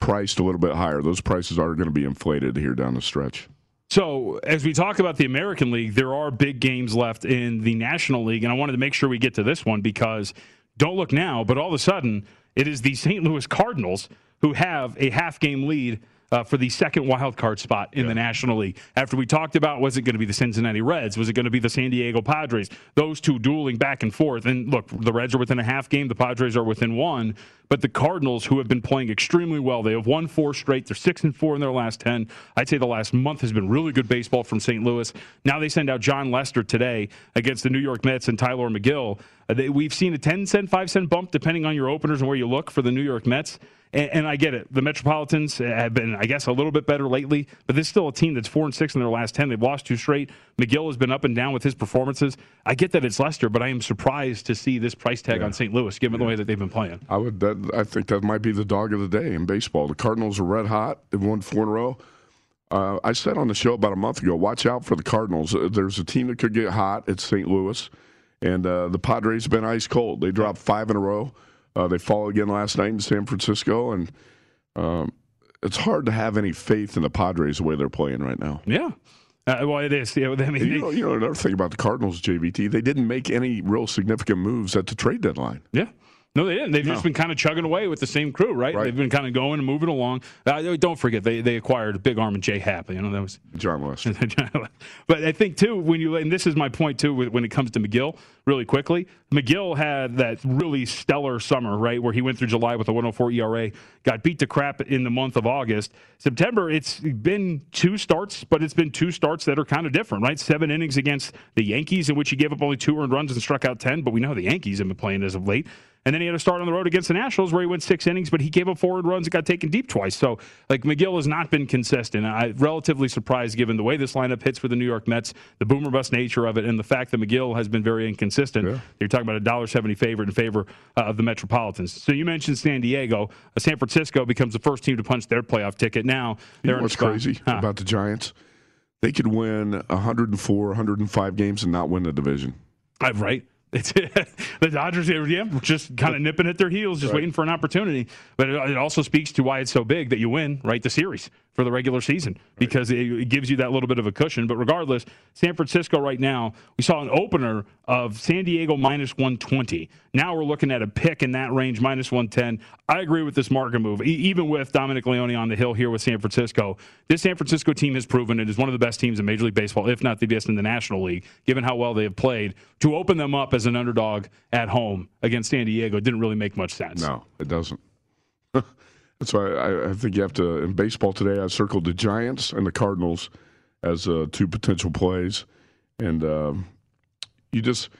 [0.00, 1.00] priced a little bit higher.
[1.00, 3.48] Those prices are going to be inflated here down the stretch.
[3.88, 7.74] So, as we talk about the American League, there are big games left in the
[7.74, 10.34] National League, and I wanted to make sure we get to this one because
[10.78, 12.26] don't look now, but all of a sudden,
[12.56, 13.22] it is the St.
[13.22, 14.08] Louis Cardinals
[14.40, 16.00] who have a half game lead
[16.32, 18.78] uh, for the second wild card spot in the National League.
[18.96, 21.16] After we talked about was it going to be the Cincinnati Reds?
[21.16, 22.70] Was it going to be the San Diego Padres?
[22.94, 24.46] Those two dueling back and forth.
[24.46, 27.36] And look, the Reds are within a half game, the Padres are within one.
[27.68, 30.86] But the Cardinals, who have been playing extremely well, they have won four straight.
[30.86, 32.28] They're six and four in their last ten.
[32.56, 34.82] I'd say the last month has been really good baseball from St.
[34.84, 35.10] Louis.
[35.44, 39.20] Now they send out Jon Lester today against the New York Mets and Tylor Megill.
[39.52, 42.28] Uh, they, we've seen a 10 cent, 5 cent bump depending on your openers and
[42.28, 43.58] where you look for the New York Mets.
[43.94, 44.72] And, and, I get it.
[44.72, 48.08] The Metropolitans have been, I guess, a little bit better lately, but this is still
[48.08, 49.50] a team that's four and six in their last ten.
[49.50, 50.30] They've lost two straight.
[50.56, 52.38] Megill has been up and down with his performances.
[52.64, 55.44] I get that it's Lester, but I am surprised to see this price tag Yeah.
[55.44, 55.74] on St.
[55.74, 57.00] Louis, given the way that they've been playing.
[57.10, 57.38] I would.
[57.40, 59.86] That, I think that might be the dog of the day in baseball.
[59.88, 61.00] The Cardinals are red hot.
[61.10, 61.98] They've won four in a row.
[62.70, 65.54] Uh, I said on the show about a month ago, watch out for the Cardinals.
[65.54, 67.04] Uh, There's a team that could get hot.
[67.06, 67.46] It's St.
[67.46, 67.90] Louis,
[68.42, 70.20] and uh, the Padres have been ice cold.
[70.20, 71.32] They dropped five in a row.
[71.74, 74.12] Uh, they fall again last night in San Francisco, and
[74.76, 75.12] um,
[75.62, 78.60] it's hard to have any faith in the Padres the way they're playing right now.
[78.66, 78.90] Yeah.
[79.46, 80.16] Uh, well, it is.
[80.16, 83.08] Yeah, I mean, you, know, you know another thing about the Cardinals, JVT, they didn't
[83.08, 85.62] make any real significant moves at the trade deadline.
[85.72, 85.88] Yeah.
[86.34, 86.70] No, they didn't.
[86.70, 86.92] They've No.
[86.94, 88.74] just been kind of chugging away with the same crew, right?
[88.74, 88.84] Right.
[88.84, 90.22] They've been kind of going and moving along.
[90.46, 92.58] Uh, don't forget, they, they acquired big arm in J.A.
[92.58, 92.88] Happ.
[92.90, 93.82] You know, that was John
[95.06, 97.70] but I think too when you and this is my point too when it comes
[97.72, 98.16] to Megill
[98.46, 99.06] really quickly.
[99.30, 103.30] Megill had that really stellar summer, right, where he went through July with a 104
[103.32, 103.70] ERA,
[104.02, 105.92] got beat to crap in the month of August.
[106.18, 110.24] September, it's been two starts, but it's been two starts that are kind of different,
[110.24, 110.38] right?
[110.38, 113.40] Seven innings against the Yankees, in which he gave up only two earned runs and
[113.40, 115.66] struck out 10, but we know the Yankees have been playing as of late.
[116.04, 117.80] And then he had a start on the road against the Nationals where he went
[117.82, 120.16] six innings, but he gave up four runs and got taken deep twice.
[120.16, 120.38] So,
[120.68, 122.26] like, Megill has not been consistent.
[122.26, 125.64] I'm relatively surprised given the way this lineup hits for the New York Mets, the
[125.64, 128.80] boomer bust nature of it, and the fact that Megill has been very inconsistent.
[128.98, 131.92] You're talking about a dollar seventy favorite in favor uh, of the Metropolitans.
[132.02, 133.30] So you mentioned San Diego.
[133.56, 136.04] Uh, San Francisco becomes the first team to punch their playoff ticket.
[136.04, 137.58] Now they're know in what's crazy Huh.
[137.58, 138.32] about the Giants?
[139.02, 142.54] They could win 104, 105 games and not win the division.
[143.00, 143.44] Uh, right.
[143.74, 147.20] It's, the Dodgers, yeah, just kind of nipping at their heels, just Right.
[147.20, 148.06] waiting for an opportunity.
[148.36, 150.90] But it, it also speaks to why it's so big that you win, right, the
[150.90, 154.12] series for the regular season because it, it gives you that little bit of a
[154.12, 154.46] cushion.
[154.46, 159.90] But regardless, San Francisco right now, we saw an opener of San Diego minus 120.
[160.14, 162.64] Now we're looking at a pick in that range, minus 110.
[162.88, 165.90] I agree with this market move, e- even with Dominic Leone on the hill here
[165.90, 166.78] with San Francisco.
[167.08, 169.44] This San Francisco team has proven it is one of the best teams in Major
[169.44, 172.16] League Baseball, if not the best in the National League, given how well they have
[172.16, 172.54] played.
[172.80, 176.56] To open them up as an underdog at home against San Diego didn't really make
[176.56, 177.02] much sense.
[177.02, 177.80] No, it doesn't.
[179.30, 182.66] Why I, I think you have to, in baseball today, I circled the Giants and
[182.66, 183.30] the Cardinals
[183.82, 185.44] as uh, two potential plays.
[185.98, 186.66] And um,
[187.52, 187.90] you just,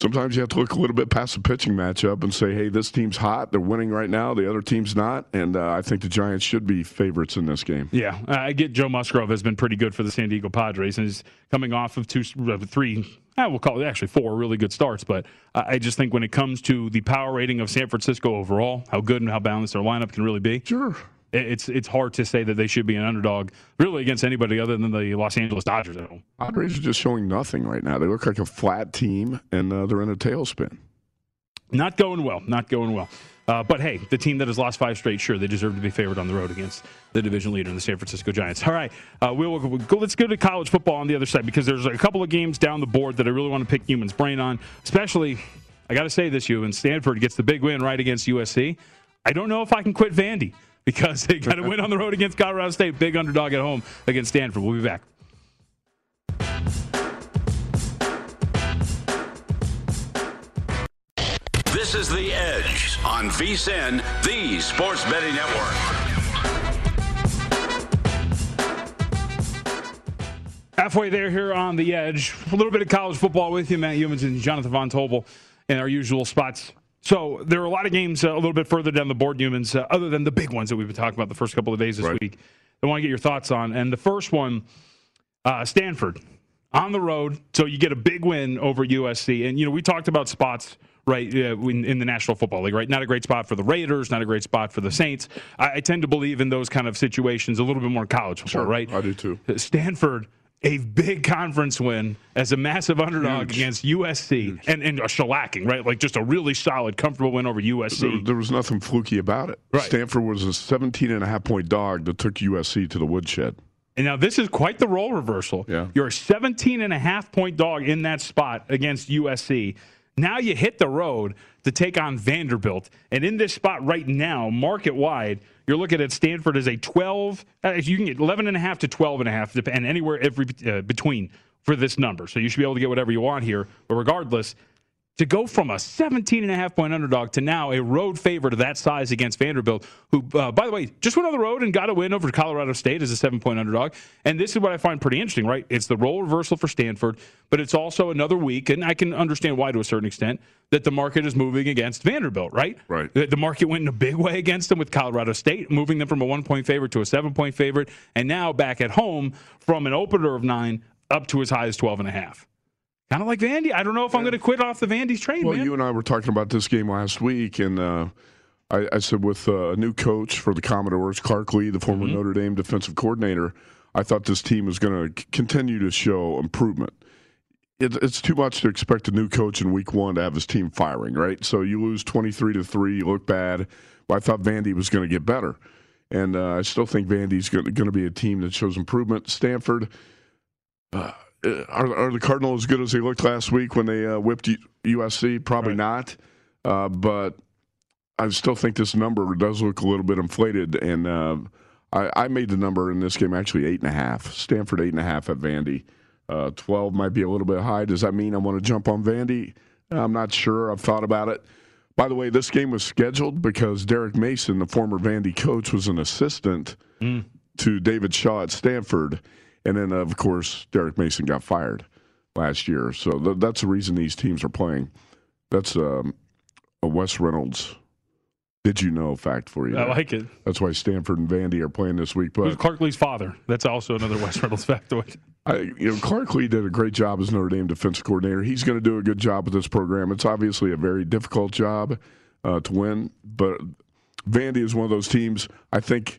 [0.00, 2.68] sometimes you have to look a little bit past the pitching matchup and say, hey,
[2.68, 3.52] this team's hot.
[3.52, 4.34] They're winning right now.
[4.34, 5.26] The other team's not.
[5.32, 7.88] And uh, I think the Giants should be favorites in this game.
[7.92, 11.06] Yeah, I get Joe Musgrove has been pretty good for the San Diego Padres and
[11.06, 14.72] he's coming off of two, uh, three, I will call it actually four really good
[14.72, 15.04] starts.
[15.04, 18.34] But I I just think when it comes to the power rating of San Francisco
[18.34, 20.96] overall, how good and how balanced their lineup can really be, sure,
[21.32, 24.76] it's it's hard to say that they should be an underdog really against anybody other
[24.76, 26.22] than the Los Angeles Dodgers at home.
[26.38, 27.98] Padres are just showing nothing right now.
[27.98, 30.78] They look like a flat team, and uh, they're in a tailspin.
[31.72, 32.40] Not going well.
[32.46, 33.08] Not going well.
[33.46, 35.90] Uh, but hey, the team that has lost five straight, sure, they deserve to be
[35.90, 38.64] favored on the road against the division leader, in the San Francisco Giants.
[38.64, 41.46] All right, uh, we'll, we'll go, let's go to college football on the other side
[41.46, 43.86] because there's a couple of games down the board that I really want to pick
[43.86, 44.60] Youmans' brain on.
[44.84, 45.38] Especially,
[45.88, 48.76] I got to say this, you and Stanford gets the big win right against USC.
[49.26, 50.54] I don't know if I can quit Vandy
[50.92, 53.80] because they got to win on the road against Colorado State, big underdog at home
[54.08, 54.60] against Stanford.
[54.60, 55.02] We'll be back.
[61.72, 65.76] This is The Edge on VSIN, the Sports Betting Network.
[70.76, 72.34] Halfway there here on the edge.
[72.50, 75.24] A little bit of college football with you, Matt Youmans and Jonathan Von Tobel
[75.68, 76.72] in our usual spots.
[77.02, 79.38] So there are a lot of games uh, a little bit further down the board,
[79.38, 81.72] Youmans, uh, other than the big ones that we've been talking about the first couple
[81.72, 82.38] of days this week.
[82.82, 83.72] I want to get your thoughts on.
[83.72, 84.64] And the first one,
[85.44, 86.20] uh, Stanford
[86.72, 87.40] on the road.
[87.52, 89.48] So you get a big win over USC.
[89.48, 92.74] And, you know, we talked about spots, right, uh, in, in the National Football League,
[92.74, 92.88] right?
[92.88, 95.28] Not a great spot for the Raiders, not a great spot for the Saints.
[95.58, 98.08] I, I tend to believe in those kind of situations a little bit more in
[98.08, 98.92] college football, right?
[98.92, 99.38] I do too.
[99.56, 100.26] Stanford,
[100.62, 105.84] a big conference win as a massive underdog against USC and, and a shellacking, right?
[105.84, 108.00] Like just a really solid, comfortable win over USC.
[108.00, 109.58] There, there was nothing fluky about it.
[109.72, 109.82] Right.
[109.82, 113.56] Stanford was a 17 and a half point dog that took USC to the woodshed.
[113.96, 115.64] And now this is quite the role reversal.
[115.68, 115.88] Yeah.
[115.94, 119.76] You're a 17 and a half point dog in that spot against USC.
[120.16, 122.90] Now you hit the road to take on Vanderbilt.
[123.10, 127.44] And in this spot right now, market wide, you're looking at Stanford as a 12.
[127.64, 130.18] Uh, you can get 11 and a half to 12 and a half, and anywhere
[130.20, 131.30] every uh, between
[131.62, 132.26] for this number.
[132.26, 133.68] So you should be able to get whatever you want here.
[133.88, 134.56] But regardless,
[135.20, 138.54] to go from a 17 and a half point underdog to now a road favorite
[138.54, 141.62] of that size against Vanderbilt, who, uh, by the way, just went on the road
[141.62, 143.92] and got a win over Colorado State as a seven point underdog.
[144.24, 145.66] And this is what I find pretty interesting, right?
[145.68, 147.18] It's the role reversal for Stanford,
[147.50, 150.84] but it's also another week, and I can understand why to a certain extent, that
[150.84, 152.78] the market is moving against Vanderbilt, right?
[152.88, 153.12] Right.
[153.12, 156.08] The, the market went in a big way against them with Colorado State, moving them
[156.08, 159.34] from a one point favorite to a seven point favorite, and now back at home
[159.58, 162.46] from an opener of nine up to as high as 12 and a half.
[163.10, 163.72] Kind of like Vandy.
[163.74, 165.64] I don't know if I'm going to quit off the Vandy's train, Well, man.
[165.64, 168.08] you and I were talking about this game last week, and uh,
[168.70, 172.06] I, I said with uh, a new coach for the Commodores, Clark Lea, the former
[172.06, 172.14] Mm-hmm.
[172.14, 173.52] Notre Dame defensive coordinator,
[173.96, 176.92] I thought this team was going to continue to show improvement.
[177.80, 180.46] It, it's too much to expect a new coach in week one to have his
[180.46, 181.44] team firing, right?
[181.44, 183.66] So you lose 23 to 3, you look bad.
[184.08, 185.56] Well, I thought Vandy was going to get better.
[186.12, 189.28] And uh, I still think Vandy's going to be a team that shows improvement.
[189.30, 189.88] Stanford,
[190.92, 191.12] uh,
[191.44, 194.48] are, are the Cardinals as good as they looked last week when they uh, whipped
[194.84, 195.44] USC?
[195.44, 196.16] Probably not.
[196.64, 197.36] Uh, but
[198.18, 200.76] I still think this number does look a little bit inflated.
[200.76, 201.36] And uh,
[201.92, 204.32] I, I made the number in this game actually eight and a half.
[204.32, 205.84] Stanford eight and a half at Vandy.
[206.28, 207.84] Uh, Twelve might be a little bit high.
[207.84, 209.54] Does that mean I want to jump on Vandy?
[209.90, 210.70] I'm not sure.
[210.70, 211.42] I've thought about it.
[211.96, 215.88] By the way, this game was scheduled because Derek Mason, the former Vandy coach, was
[215.88, 216.76] an assistant
[217.58, 219.20] to David Shaw at Stanford.
[219.64, 221.84] And then, of course, Derek Mason got fired
[222.34, 222.92] last year.
[222.92, 224.90] So th- that's the reason these teams are playing.
[225.50, 226.14] That's um,
[226.82, 227.74] a Wes Reynolds.
[228.62, 229.78] Did you know fact for you?
[229.78, 230.26] I like it.
[230.44, 232.36] That's why Stanford and Vandy are playing this week.
[232.36, 233.34] Who's But Clark Lea's father?
[233.46, 235.16] That's also another Wes Reynolds factoid.
[235.46, 238.42] I, you know, Clark Lea did a great job as Notre Dame defensive coordinator.
[238.42, 240.12] He's going to do a good job with this program.
[240.12, 241.98] It's obviously a very difficult job
[242.44, 243.60] uh, to win, but
[244.28, 245.48] Vandy is one of those teams.
[245.72, 246.18] I think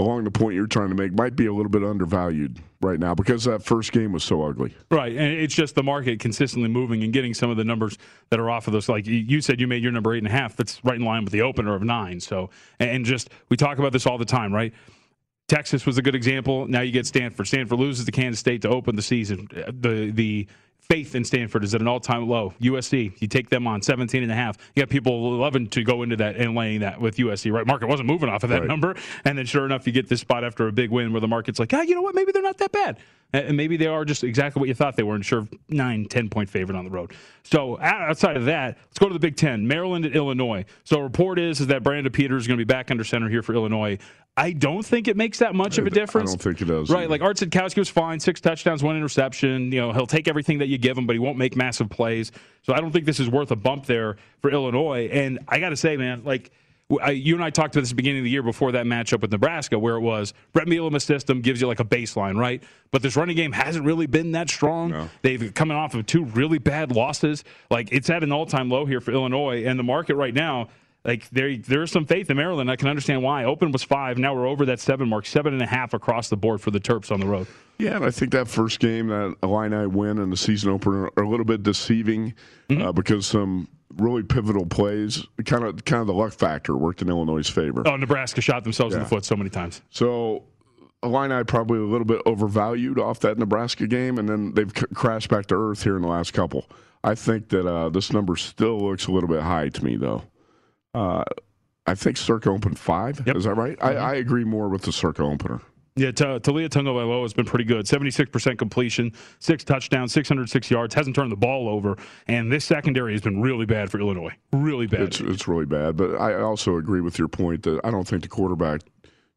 [0.00, 3.14] along the point you're trying to make might be a little bit undervalued right now
[3.14, 4.74] because that first game was so ugly.
[4.90, 7.98] Right, and it's just the market consistently moving and getting some of the numbers
[8.30, 8.88] that are off of those.
[8.88, 10.56] Like you- said, you made your number eight and a half.
[10.56, 12.20] That's right in line with the opener of nine.
[12.20, 14.72] So, and just we talk about this all the time, right?
[15.48, 16.66] Texas was a good example.
[16.68, 17.46] Now you get Stanford.
[17.48, 19.48] Stanford loses to Kansas State to open the season.
[19.54, 20.46] Uh, the the
[20.90, 22.52] faith in Stanford is at an all-time low.
[22.60, 24.58] USC, you take them on 17 and a half.
[24.74, 27.64] You got people loving to go into that and laying that with USC, right?
[27.64, 28.66] Market wasn't moving off of that Right.
[28.68, 28.96] number.
[29.24, 31.60] And then sure enough, you get this spot after a big win where the market's
[31.60, 32.16] like, ah, you know what?
[32.16, 32.98] Maybe they're not that bad.
[33.32, 36.28] And maybe they are just exactly what you thought they were and sure nine, ten
[36.28, 37.12] point favorite on the road.
[37.44, 39.68] So outside of that, let's go to the Big Ten.
[39.68, 40.64] Maryland at Illinois.
[40.82, 43.42] So report is, is that Brandon Peters is going to be back under center here
[43.42, 43.96] for Illinois.
[44.40, 46.30] I don't think it makes that much of a difference.
[46.30, 46.88] I don't think it does.
[46.88, 47.08] Right, either.
[47.10, 49.70] like Art Sitkowski was fine, six touchdowns, one interception.
[49.70, 52.32] You know, he'll take everything that you give him, but he won't make massive plays.
[52.62, 55.10] So I don't think this is worth a bump there for Illinois.
[55.12, 56.50] And I got to say, man, like
[57.02, 58.86] I, you and I talked about this at the beginning of the year before that
[58.86, 62.62] matchup with Nebraska, where it was Bret Bielema's system gives you like a baseline, right?
[62.92, 65.10] But this running game hasn't really been that strong.
[65.20, 67.44] They've coming off of two really bad losses.
[67.70, 70.68] Like it's at an all-time low here for Illinois, and the market right now.
[71.04, 72.70] Like there, there's some faith in Maryland.
[72.70, 73.44] I can understand why.
[73.44, 74.18] Open was five.
[74.18, 76.80] Now we're over that seven mark, seven and a half across the board for the
[76.80, 77.46] Terps on the road.
[77.78, 81.22] Yeah, and I think that first game, that Illini win and the season opener, are
[81.22, 82.34] a little bit deceiving
[82.68, 82.82] Mm-hmm.
[82.82, 87.08] uh, because some really pivotal plays, kind of kind of the luck factor worked in
[87.08, 87.82] Illinois' favor.
[87.84, 89.80] Oh, Nebraska shot themselves in the foot so many times.
[89.90, 90.44] So
[91.02, 95.30] Illini probably a little bit overvalued off that Nebraska game, and then they've c- crashed
[95.30, 96.66] back to earth here in the last couple.
[97.02, 100.22] I think that uh, this number still looks a little bit high to me, though.
[100.94, 101.24] Uh,
[101.86, 103.26] I think Circa opened five.
[103.26, 103.76] Is that right?
[103.82, 105.60] I, I agree more with the Circa opener.
[105.96, 107.84] Yeah, Ta- Taulia Tagovailoa has been pretty good.
[107.84, 111.96] 76% completion, six touchdowns, 606 yards, hasn't turned the ball over.
[112.28, 114.32] And this secondary has been really bad for Illinois.
[114.52, 115.02] Really bad.
[115.02, 118.22] It's it's really bad, but I also agree with your point that I don't think
[118.22, 118.82] the quarterback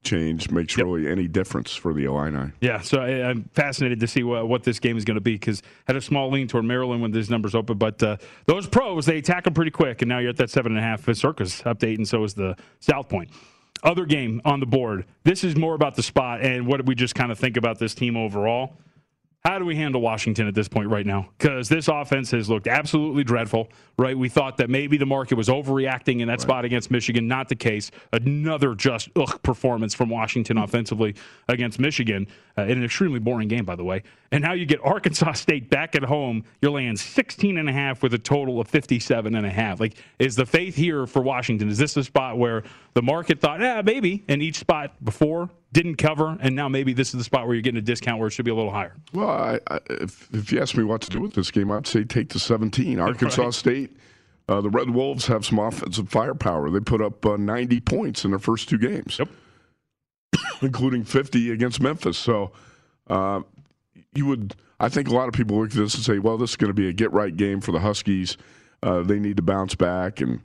[0.03, 2.51] change makes really any difference for the Illini.
[2.61, 5.33] Yeah, so I, I'm fascinated to see what, what this game is going to be
[5.33, 9.05] because had a small lean toward Maryland when these numbers open, but uh, those pros
[9.05, 11.03] they attack them pretty quick, and now you're at that seven and a half.
[11.13, 13.29] Circus update, and so is the South Point.
[13.83, 15.05] Other game on the board.
[15.23, 17.79] This is more about the spot and what did we just kind of think about
[17.79, 18.77] this team overall.
[19.45, 21.27] How do we handle Washington at this point right now?
[21.37, 23.67] Because this offense has looked absolutely dreadful,
[23.99, 24.17] right?
[24.17, 27.27] We thought that maybe the market was overreacting in that spot against Michigan.
[27.27, 27.91] Not the case.
[28.13, 31.15] Another just ugh performance from Washington offensively
[31.49, 32.25] against Michigan
[32.57, 34.03] uh, in an extremely boring game, by the way.
[34.31, 36.45] And now you get Arkansas State back at home.
[36.61, 39.81] You're laying 16 and a half with a total of 57 and a half.
[39.81, 41.67] Like, is the faith here for Washington?
[41.67, 45.95] Is this a spot where the market thought, yeah, maybe, in each spot before didn't
[45.95, 48.31] cover, and now maybe this is the spot where you're getting a discount where it
[48.31, 48.95] should be a little higher?
[49.11, 51.87] Well, I, I, if, if you ask me what to do with this game, I'd
[51.87, 52.99] say take the 17.
[52.99, 53.53] Arkansas Right.
[53.53, 53.97] State,
[54.47, 56.69] uh, the Red Wolves have some offensive firepower.
[56.69, 59.27] They put up uh, 90 points in their first two games, yep.
[60.61, 62.17] including 50 against Memphis.
[62.17, 62.51] So
[63.09, 63.41] uh,
[64.13, 66.51] you would, I think a lot of people look at this and say, well, this
[66.51, 68.37] is going to be a get right game for the Huskies.
[68.83, 70.41] uh, they need to bounce back and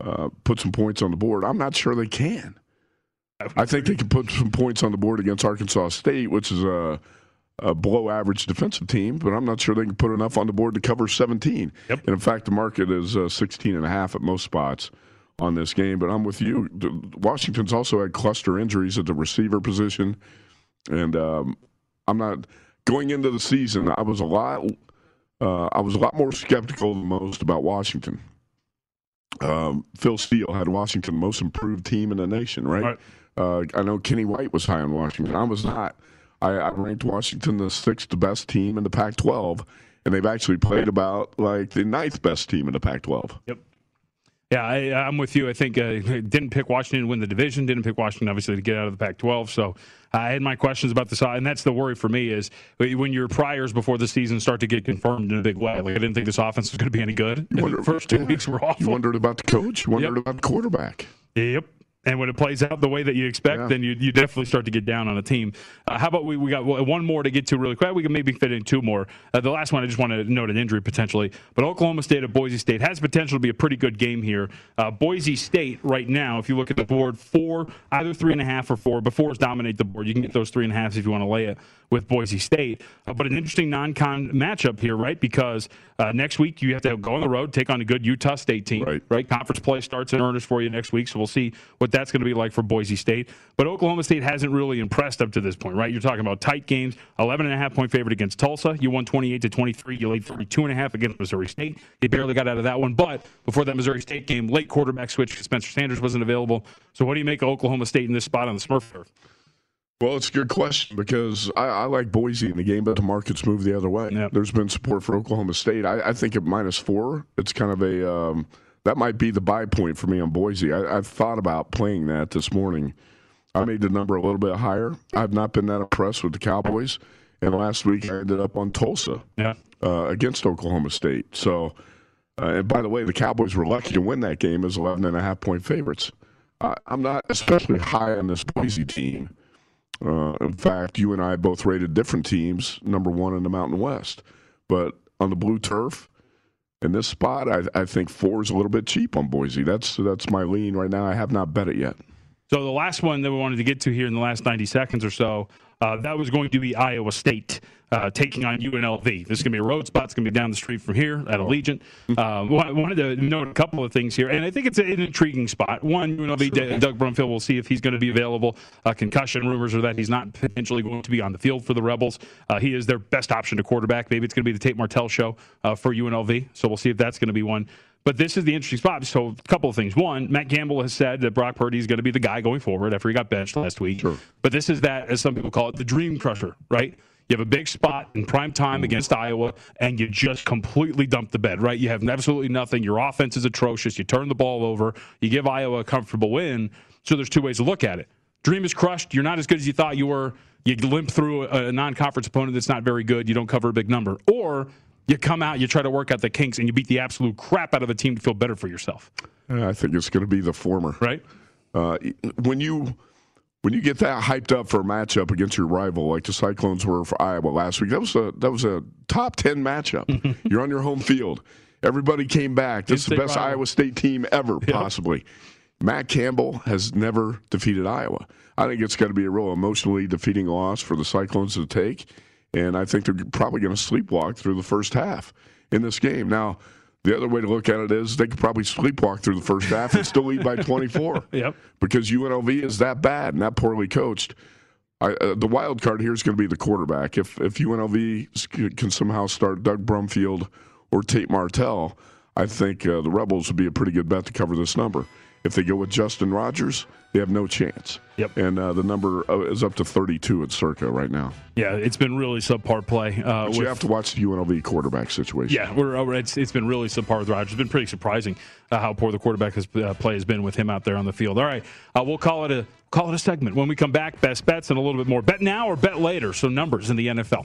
[0.00, 1.44] uh, put some points on the board.
[1.44, 2.56] I'm not sure they can.
[3.40, 6.62] I think they can put some points on the board against Arkansas State, which is
[6.62, 7.00] a,
[7.58, 10.52] a below average defensive team, but I'm not sure they can put enough on the
[10.52, 11.72] board to cover 17.
[11.88, 11.98] Yep.
[12.00, 14.90] And in fact, the market is uh, 16 and a half at most spots
[15.40, 15.98] on this game.
[15.98, 16.68] But I'm with you.
[17.16, 20.16] Washington's also had cluster injuries at the receiver position,
[20.90, 21.56] and um,
[22.06, 22.46] I'm not
[22.84, 23.92] going into the season.
[23.96, 24.64] I was a lot.
[25.40, 28.20] Uh, I was a lot more skeptical than most about Washington.
[29.40, 32.82] Um, Phil Steele had Washington the most improved team in the nation, right?
[32.82, 32.98] Right.
[33.36, 35.34] Uh, I know Kenny White was high on Washington.
[35.34, 35.96] I was not.
[36.40, 39.64] I, I ranked Washington the sixth best team in the Pac-12,
[40.04, 43.38] and they've actually played about like the ninth best team in the Pac-12.
[43.46, 43.58] Yep.
[44.52, 45.48] Yeah, I, I'm with you.
[45.48, 47.66] I think uh, didn't pick Washington to win the division.
[47.66, 49.48] Didn't pick Washington obviously to get out of the Pac-12.
[49.48, 49.74] So
[50.12, 53.12] I had my questions about the side, and that's the worry for me is when
[53.12, 55.80] your priors before the season start to get confirmed in a big way.
[55.80, 57.48] Like I didn't think this offense was going to be any good.
[57.50, 58.84] the first two weeks were awful.
[58.84, 59.86] You wondered about the coach.
[59.86, 61.06] You wondered about the quarterback.
[61.34, 61.64] Yep.
[62.06, 63.66] And when it plays out the way that you expect, Yeah.
[63.68, 65.52] then you, you definitely start to get down on a team.
[65.86, 67.94] Uh, how about we, we got one more to get to really quick?
[67.94, 69.06] We can maybe fit in two more.
[69.32, 71.32] Uh, the last one, I just want to note an injury potentially.
[71.54, 74.50] But Oklahoma State at Boise State has potential to be a pretty good game here.
[74.76, 78.40] Uh, Boise State right now, if you look at the board, four, either three and
[78.40, 79.00] a half or four.
[79.00, 80.06] But fours dominate the board.
[80.06, 81.58] You can get those three and a halves if you want to lay it
[81.90, 82.82] with Boise State.
[83.06, 85.20] Uh, but an interesting non-con matchup here, right?
[85.20, 88.04] Because uh, next week you have to go on the road, take on a good
[88.04, 89.02] Utah State team, right?
[89.08, 89.28] right?
[89.28, 92.20] Conference play starts in earnest for you next week, so we'll see what that's going
[92.20, 93.28] to be like for Boise State.
[93.56, 95.92] But Oklahoma State hasn't really impressed up to this point, right?
[95.92, 98.76] You're talking about tight games, 11 and a half point favorite against Tulsa.
[98.80, 99.96] You won 28 to 23.
[99.96, 101.78] You laid 32 and a half against Missouri State.
[102.00, 102.94] You barely got out of that one.
[102.94, 106.66] But before that Missouri State game, late quarterback switch because Spencer Sanders wasn't available.
[106.92, 109.12] So what do you make of Oklahoma State in this spot on the Smurf turf?
[110.00, 113.02] Well, it's a good question because I, I like Boise in the game, but the
[113.02, 114.28] market's moved the other way.
[114.32, 115.86] There's been support for Oklahoma State.
[115.86, 118.46] I, I think at minus four, it's kind of a um,
[118.84, 120.72] that might be the buy point for me on Boise.
[120.72, 122.94] I, I've thought about playing that this morning.
[123.54, 124.94] I made the number a little bit higher.
[125.14, 126.98] I've not been that impressed with the Cowboys,
[127.40, 129.54] and last week I ended up on Tulsa yeah.
[129.82, 131.36] uh, against Oklahoma State.
[131.36, 131.74] So,
[132.40, 135.04] uh, and by the way, the Cowboys were lucky to win that game as 11
[135.04, 136.10] and a half point favorites.
[136.60, 139.36] I, I'm not especially high on this Boise team.
[140.04, 143.78] Uh, in fact, you and I both rated different teams number one in the Mountain
[143.78, 144.22] West.
[144.68, 146.08] But on the blue turf,
[146.84, 149.62] in this spot, I, I think four is a little bit cheap on Boise.
[149.62, 151.04] That's that's my lean right now.
[151.04, 151.96] I have not bet it yet.
[152.50, 154.66] So the last one that we wanted to get to here in the last 90
[154.66, 155.48] seconds or so,
[155.80, 157.60] uh, that was going to be Iowa State
[157.94, 159.26] uh, taking on UNLV.
[159.26, 160.04] This is going to be a road spot.
[160.04, 161.80] It's going to be down the street from here at Allegiant.
[162.10, 165.46] Uh, wanted to note a couple of things here, and I think it's an intriguing
[165.46, 165.84] spot.
[165.84, 168.56] One, UNLV, D- Doug Brumfield, we'll see if he's going to be available.
[168.84, 171.74] Uh, concussion rumors are that he's not potentially going to be on the field for
[171.74, 172.18] the Rebels.
[172.48, 174.10] Uh, he is their best option to quarterback.
[174.10, 176.48] Maybe it's going to be the Tate Martell show uh, for UNLV.
[176.52, 177.68] So we'll see if that's going to be one.
[178.04, 179.02] But this is the interesting spot.
[179.06, 179.96] So, a couple of things.
[179.96, 182.60] One, Matt Campbell has said that Brock Purdy is going to be the guy going
[182.60, 184.04] forward after he got benched last week.
[184.42, 186.94] But this is that, as some people call it, the dream crusher, right?
[187.28, 188.84] You have a big spot in prime time mm-hmm.
[188.84, 191.78] against Iowa, and you just completely dump the bed, right?
[191.78, 192.82] You have absolutely nothing.
[192.82, 193.96] Your offense is atrocious.
[193.98, 194.92] You turn the ball over.
[195.22, 196.70] You give Iowa a comfortable win.
[197.04, 198.08] So, there's two ways to look at it.
[198.42, 199.14] Dream is crushed.
[199.14, 200.34] You're not as good as you thought you were.
[200.66, 203.28] You limp through a, a non conference opponent that's not very good.
[203.28, 204.18] You don't cover a big number.
[204.30, 204.68] Or
[205.06, 207.36] you come out, you try to work out the kinks, and you beat the absolute
[207.36, 209.10] crap out of a team to feel better for yourself.
[209.48, 210.96] I think it's going to be the former.
[211.00, 211.22] Right.
[211.74, 211.98] Uh,
[212.42, 212.94] when you
[213.62, 216.84] when you get that hyped up for a matchup against your rival, like the Cyclones
[216.84, 220.36] were for Iowa last week, that was a that was a top ten matchup.
[220.50, 221.42] You're on your home field.
[221.82, 222.86] Everybody came back.
[222.86, 223.50] This is the best rival.
[223.50, 225.24] Iowa State team ever, possibly.
[225.80, 228.26] Matt Campbell has never defeated Iowa.
[228.56, 231.66] I think it's going to be a real emotionally defeating loss for the Cyclones to
[231.66, 232.06] take,
[232.54, 235.32] and I think they're probably going to sleepwalk through the first half
[235.72, 236.28] in this game.
[236.28, 236.58] Now,
[237.02, 239.68] the other way to look at it is they could probably sleepwalk through the first
[239.68, 241.24] half and still lead by 24.
[241.32, 241.54] Yep.
[241.80, 244.34] Because UNLV is that bad and that poorly coached.
[245.00, 247.18] I, uh, the wild card here is going to be the quarterback.
[247.18, 250.48] If if UNLV can somehow start Doug Brumfield
[250.90, 251.98] or Tate Martell,
[252.36, 255.04] I think uh, the Rebels would be a pretty good bet to cover this number.
[255.44, 258.00] If they go with Justin Rogers, they have no chance.
[258.16, 258.38] Yep.
[258.38, 261.32] And uh, the number uh, is up to 32 at Circa right now.
[261.54, 263.22] Yeah, it's been really subpar play.
[263.22, 265.54] Uh, But with, you have to watch the UNLV quarterback situation.
[265.54, 267.52] Yeah, we're, uh, it's, it's been really subpar with Rogers.
[267.52, 268.36] It's been pretty surprising
[268.72, 271.04] uh, how poor the quarterback has, uh, play has been with him out there on
[271.04, 271.38] the field.
[271.38, 271.62] All right,
[271.94, 273.54] uh, we'll call it a call it a segment.
[273.54, 275.20] When we come back, best bets and a little bit more.
[275.20, 276.32] Bet now or bet later.
[276.32, 277.44] So numbers in the NFL.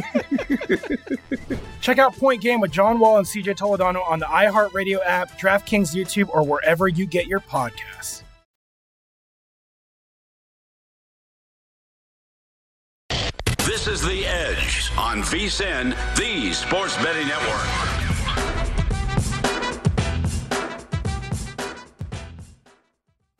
[1.81, 5.95] Check out Point Game with John Wall and CJ Toledano on the iHeartRadio app, DraftKings
[5.95, 8.23] YouTube, or wherever you get your podcasts.
[13.65, 17.90] This is The Edge on VSIN, the Sports Betting Network.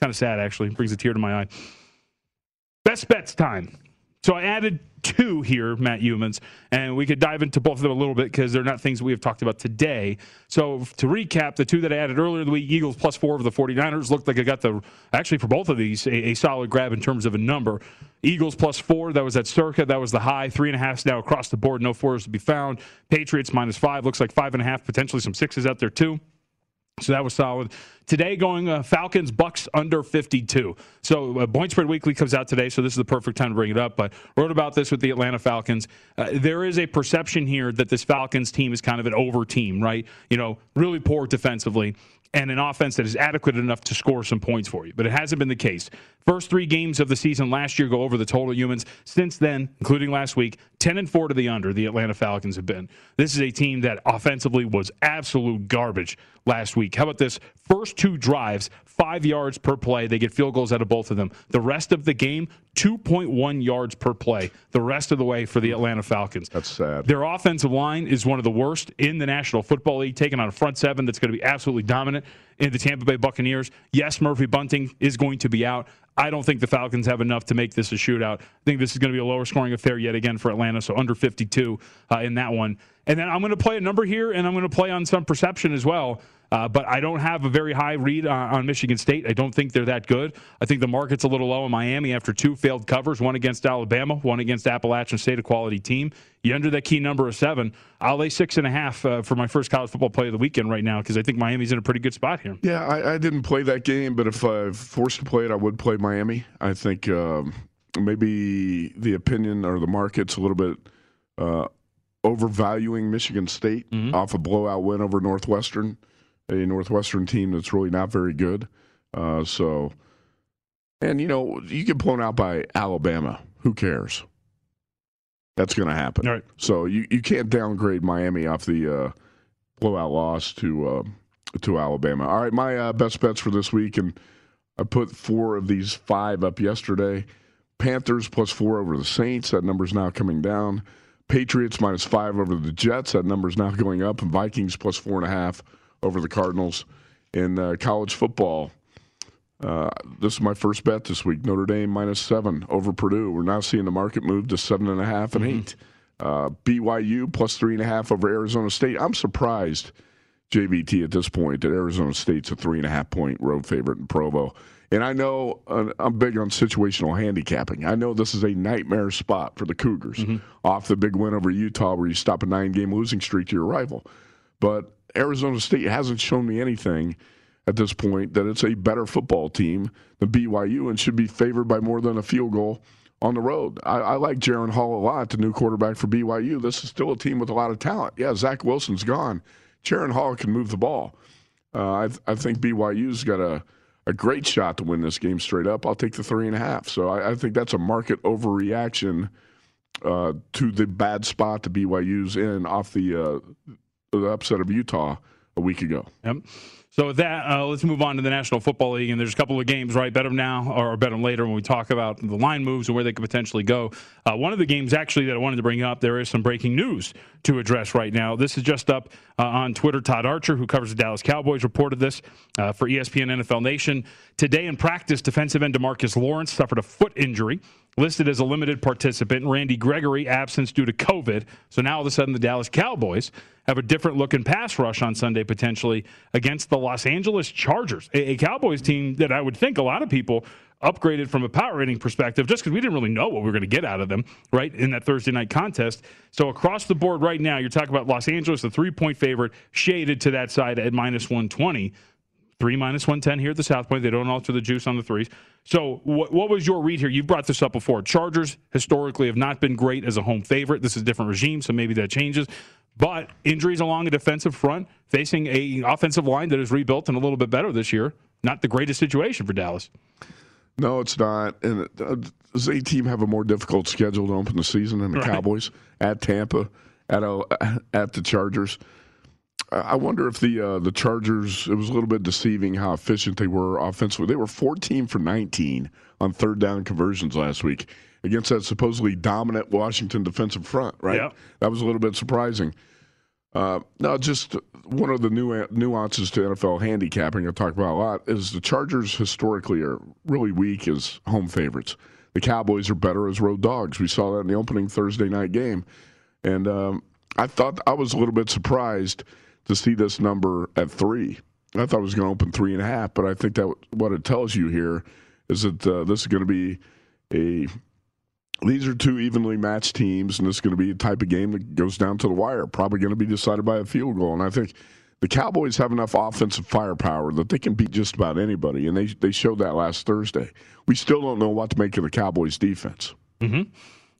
[0.00, 0.70] Kind of sad, actually.
[0.70, 1.46] Brings a tear to my eye.
[2.84, 3.76] Best bets time.
[4.24, 6.40] So I added two here, Matt Youmans,
[6.72, 9.00] and we could dive into both of them a little bit because they're not things
[9.00, 10.18] we have talked about today.
[10.48, 13.36] So to recap, the two that I added earlier in the week, Eagles plus four
[13.36, 14.82] of the 49ers, looked like I got the,
[15.12, 17.80] actually for both of these, a, a solid grab in terms of a number.
[18.22, 20.48] Eagles plus four, that was at circa, that was the high.
[20.48, 22.80] Three and a half now across the board, no fours to be found.
[23.08, 26.18] Patriots minus five, looks like five and a half, potentially some sixes out there too.
[27.02, 27.72] So that was solid.
[28.06, 30.74] Today, going uh, Falcons Bucks under 52.
[31.02, 33.54] So uh, Point Spread Weekly comes out today, so this is the perfect time to
[33.54, 33.96] bring it up.
[33.96, 35.88] But wrote about this with the Atlanta Falcons.
[36.16, 39.44] Uh, there is a perception here that this Falcons team is kind of an over
[39.44, 40.06] team, right?
[40.30, 41.94] You know, really poor defensively
[42.34, 44.92] and an offense that is adequate enough to score some points for you.
[44.94, 45.90] But it hasn't been the case.
[46.26, 48.84] First three games of the season last year go over the total Youmans.
[49.04, 52.66] Since then, including last week, 10 and 4 to the under, the Atlanta Falcons have
[52.66, 52.88] been.
[53.16, 56.94] This is a team that offensively was absolute garbage last week.
[56.94, 57.40] How about this?
[57.56, 60.06] First two drives, five yards per play.
[60.06, 61.30] They get field goals out of both of them.
[61.48, 64.50] The rest of the game, 2.1 yards per play.
[64.72, 66.48] The rest of the way for the Atlanta Falcons.
[66.48, 67.06] That's sad.
[67.06, 70.48] Their offensive line is one of the worst in the National Football League, taking on
[70.48, 72.24] a front seven that's going to be absolutely dominant
[72.58, 73.70] in the Tampa Bay Buccaneers.
[73.92, 75.88] Yes, Murphy Bunting is going to be out.
[76.16, 78.40] I don't think the Falcons have enough to make this a shootout.
[78.40, 80.82] I think this is going to be a lower scoring affair yet again for Atlanta,
[80.82, 81.78] so under 52
[82.10, 82.76] uh, in that one.
[83.06, 85.06] And then I'm going to play a number here, and I'm going to play on
[85.06, 86.20] some perception as well.
[86.50, 89.26] Uh, but I don't have a very high read on, on, Michigan State.
[89.28, 90.34] I don't think they're that good.
[90.60, 93.66] I think the market's a little low in Miami after two failed covers, one against
[93.66, 96.10] Alabama, one against Appalachian State, a quality team.
[96.42, 97.74] You under that key number of seven.
[98.00, 100.38] I'll lay six and a half uh, for my first college football play of the
[100.38, 102.56] weekend right now because I think Miami's in a pretty good spot here.
[102.62, 105.56] Yeah, I, I, didn't play that game, but if I forced to play it, I
[105.56, 106.46] would play Miami.
[106.60, 107.52] I think um,
[107.98, 110.78] maybe the opinion or the market's a little bit.
[111.36, 111.68] Uh,
[112.24, 114.14] overvaluing Michigan State mm-hmm.
[114.14, 115.96] off a blowout win over Northwestern
[116.48, 118.68] a Northwestern team that's really not very good.
[119.14, 119.92] Uh, so,
[121.00, 123.40] and you know, you get blown out by Alabama.
[123.60, 124.24] Who cares?
[125.56, 126.26] That's going to happen.
[126.26, 126.44] Right.
[126.56, 129.12] So you, you can't downgrade Miami off the uh,
[129.80, 131.02] blowout loss to uh,
[131.62, 132.28] to Alabama.
[132.28, 134.18] All right, my uh, best bets for this week, and
[134.78, 137.24] I put four of these five up yesterday.
[137.78, 139.50] Panthers plus four over the Saints.
[139.50, 140.82] That number's now coming down.
[141.28, 143.12] Patriots minus five over the Jets.
[143.12, 144.22] That number's now going up.
[144.22, 145.62] And Vikings plus four and a half
[146.02, 146.84] over the Cardinals
[147.32, 148.70] in uh, college football.
[149.62, 149.90] Uh,
[150.20, 151.44] this is my first bet this week.
[151.44, 153.30] Notre Dame minus seven over Purdue.
[153.30, 155.58] We're now seeing the market move to seven and a half and mm-hmm.
[155.58, 155.76] eight.
[156.20, 158.96] Uh, BYU plus three and a half over Arizona State.
[159.00, 159.92] I'm surprised,
[160.50, 163.98] JVT, at this point that Arizona State's a three and a half point road favorite
[163.98, 164.54] in Provo.
[164.90, 167.84] And I know uh, I'm big on situational handicapping.
[167.84, 170.38] I know this is a nightmare spot for the Cougars mm-hmm.
[170.64, 173.56] off the big win over Utah, where you stop a nine game losing streak to
[173.56, 174.04] your rival.
[174.60, 177.16] But Arizona State hasn't shown me anything
[177.66, 181.64] at this point that it's a better football team than BYU and should be favored
[181.64, 182.82] by more than a field goal
[183.20, 183.78] on the road.
[183.82, 186.60] I, I like Jaren Hall a lot, the new quarterback for BYU.
[186.62, 188.14] This is still a team with a lot of talent.
[188.16, 189.42] Yeah, Zach Wilson's gone.
[189.84, 191.14] Jaren Hall can move the ball.
[191.74, 193.62] Uh, I, I think BYU's got a,
[194.06, 195.84] a great shot to win this game straight up.
[195.84, 196.88] I'll take the three and a half.
[196.88, 199.28] So I, I think that's a market overreaction
[200.02, 203.74] uh, to the bad spot the BYU's in off the uh,
[204.12, 205.16] the upset of Utah
[205.56, 206.06] a week ago.
[206.24, 206.36] Yep.
[206.90, 209.10] So with that, uh, let's move on to the National Football League.
[209.10, 210.12] And there's a couple of games, right?
[210.12, 212.94] Bet them now or bet them later when we talk about the line moves and
[212.94, 213.92] where they could potentially go.
[214.24, 216.42] Uh, one of the games, actually, that I wanted to bring up, there is some
[216.42, 217.12] breaking news
[217.44, 218.34] to address right now.
[218.34, 220.00] This is just up uh, on Twitter.
[220.00, 222.20] Todd Archer, who covers the Dallas Cowboys, reported this
[222.58, 224.04] uh, for ESPN NFL Nation.
[224.36, 227.60] Today in practice, defensive end DeMarcus Lawrence suffered a foot injury
[227.98, 229.44] listed as a limited participant.
[229.46, 231.44] Randy Gregory absence due to COVID.
[231.68, 233.30] So now all of a sudden the Dallas Cowboys
[233.66, 238.36] have a different looking pass rush on Sunday potentially against the Los Angeles Chargers, a,
[238.36, 240.44] Cowboys team that I would think a lot of people
[240.82, 243.52] upgraded from a power rating perspective just because we didn't really know what we were
[243.52, 246.04] going to get out of them, right, in that Thursday night contest.
[246.30, 249.52] So across the board right now, you're talking about Los Angeles, the three point favorite,
[249.72, 251.92] shaded to that side at minus 120.
[252.60, 254.02] Three minus 110 here at the South Point.
[254.02, 255.28] They don't alter the juice on the threes.
[255.62, 257.08] So, what, what was your read here?
[257.08, 258.02] You brought this up before.
[258.02, 260.82] Chargers historically have not been great as a home favorite.
[260.82, 262.48] This is a different regime, so maybe that changes.
[262.96, 267.20] But injuries along a defensive front, facing a offensive line that is rebuilt and a
[267.20, 269.88] little bit better this year, not the greatest situation for Dallas.
[270.78, 271.62] No, it's not.
[271.62, 272.16] And uh,
[272.52, 275.28] does a team have a more difficult schedule to open the season than the right.
[275.28, 276.68] Cowboys at Tampa,
[277.08, 278.78] at a, at the Chargers?
[279.70, 281.66] I wonder if the uh, the Chargers.
[281.68, 284.26] It was a little bit deceiving how efficient they were offensively.
[284.26, 285.90] They were 14 for 19
[286.20, 287.88] on third down conversions last week
[288.24, 290.94] against that supposedly dominant Washington defensive front.
[291.00, 291.16] Right.
[291.16, 291.30] Yeah.
[291.60, 292.74] That was a little bit surprising.
[293.54, 297.98] Uh, now, just one of the new nuances to NFL handicapping I talk about a
[297.98, 301.96] lot is the Chargers historically are really weak as home favorites.
[302.34, 303.98] The Cowboys are better as road dogs.
[303.98, 305.84] We saw that in the opening Thursday night game,
[306.44, 307.02] and um,
[307.36, 309.24] I thought I was a little bit surprised
[309.68, 311.38] to see this number at three.
[311.74, 313.72] I thought it was going to open three and a half, but I think that
[313.90, 315.04] what it tells you here
[315.48, 316.78] is that uh, this is going to be
[317.32, 317.68] a.
[318.66, 321.52] These are two evenly matched teams, and is going to be a type of game
[321.52, 322.66] that goes down to the wire.
[322.66, 324.72] Probably going to be decided by a field goal, and I think
[325.20, 329.06] the Cowboys have enough offensive firepower that they can beat just about anybody, and they
[329.06, 330.50] they showed that last Thursday.
[330.86, 333.14] We still don't know what to make of the Cowboys' defense.
[333.40, 333.70] Mm-hmm.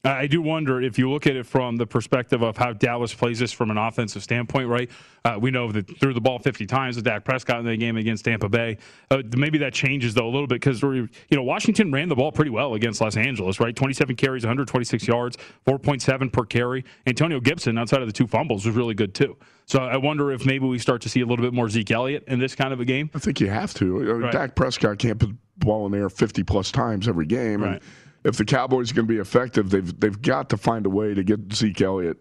[0.04, 3.40] I do wonder if you look at it from the perspective of how Dallas plays
[3.40, 4.88] this from an offensive standpoint, right?
[5.24, 7.96] Uh, we know that threw the ball 50 times with Dak Prescott in the game
[7.96, 8.78] against Tampa Bay.
[9.10, 12.14] Uh, maybe that changes though a little bit because we you know Washington ran the
[12.14, 13.74] ball pretty well against Los Angeles, right?
[13.74, 15.36] 27 carries, 126 yards,
[15.66, 16.84] 4.7 per carry.
[17.06, 19.36] Antonio Gibson, outside of the two fumbles, was really good too.
[19.66, 22.24] So I wonder if maybe we start to see a little bit more Zeke Elliott
[22.28, 23.10] in this kind of a game.
[23.14, 23.98] I think you have to.
[23.98, 24.32] Right.
[24.32, 25.36] Dak Prescott can't put the
[25.66, 27.62] ball in there 50 plus times every game.
[27.62, 27.72] Right.
[27.72, 27.82] And
[28.24, 31.14] if the Cowboys are going to be effective, they've they've got to find a way
[31.14, 32.18] to get Zeke Elliott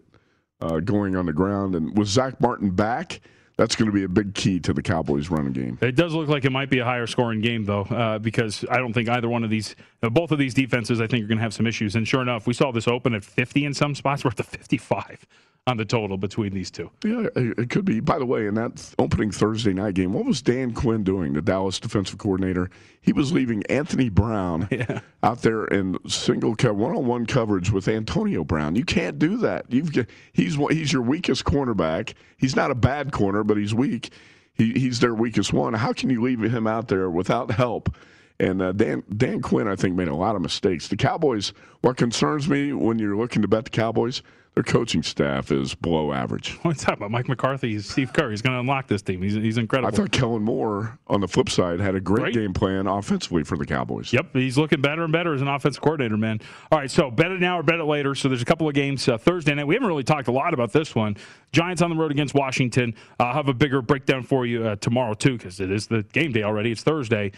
[0.60, 1.74] uh, going on the ground.
[1.74, 3.20] And with Zack Martin back,
[3.56, 5.78] that's going to be a big key to the Cowboys' running game.
[5.80, 8.76] It does look like it might be a higher scoring game, though, uh, because I
[8.76, 11.38] don't think either one of these, uh, both of these defenses, I think are going
[11.38, 11.96] to have some issues.
[11.96, 14.24] And sure enough, we saw this open at 50 in some spots.
[14.24, 15.26] We're the 55
[15.68, 16.90] on the total between these two.
[17.04, 18.00] Yeah, it could be.
[18.00, 21.42] By the way, in that opening Thursday night game, what was Dan Quinn doing, the
[21.42, 22.70] Dallas defensive coordinator?
[23.02, 24.66] He was leaving Anthony Brown
[25.22, 28.76] out there in single one-on-one coverage with Antonio Brown.
[28.76, 29.70] You can't do that.
[29.70, 32.14] You've got, he's he's your weakest cornerback.
[32.38, 34.10] He's not a bad corner, but he's weak.
[34.54, 35.74] He, he's their weakest one.
[35.74, 37.94] How can you leave him out there without help?
[38.40, 40.88] And uh, Dan Dan Quinn, I think, made a lot of mistakes.
[40.88, 41.52] The Cowboys.
[41.82, 44.22] What concerns me when you're looking to bet the Cowboys,
[44.54, 46.58] their coaching staff is below average.
[46.62, 47.72] What's that about Mike McCarthy?
[47.72, 48.30] He's Steve Kerr.
[48.30, 49.22] He's going to unlock this team.
[49.22, 49.88] He's, he's incredible.
[49.88, 52.34] I thought Kellen Moore, on the flip side, had a great, Great.
[52.34, 54.12] game plan offensively for the Cowboys.
[54.12, 56.40] Yep, he's looking better and better as an offensive coordinator, man.
[56.72, 58.14] All right, so bet it now or bet it later.
[58.14, 59.66] So there's a couple of games uh, Thursday night.
[59.66, 61.16] We haven't really talked a lot about this one.
[61.52, 62.94] Giants on the road against Washington.
[63.20, 66.32] I'll have a bigger breakdown for you uh, tomorrow too, because it is the game
[66.32, 66.72] day already.
[66.72, 67.32] It's Thursday.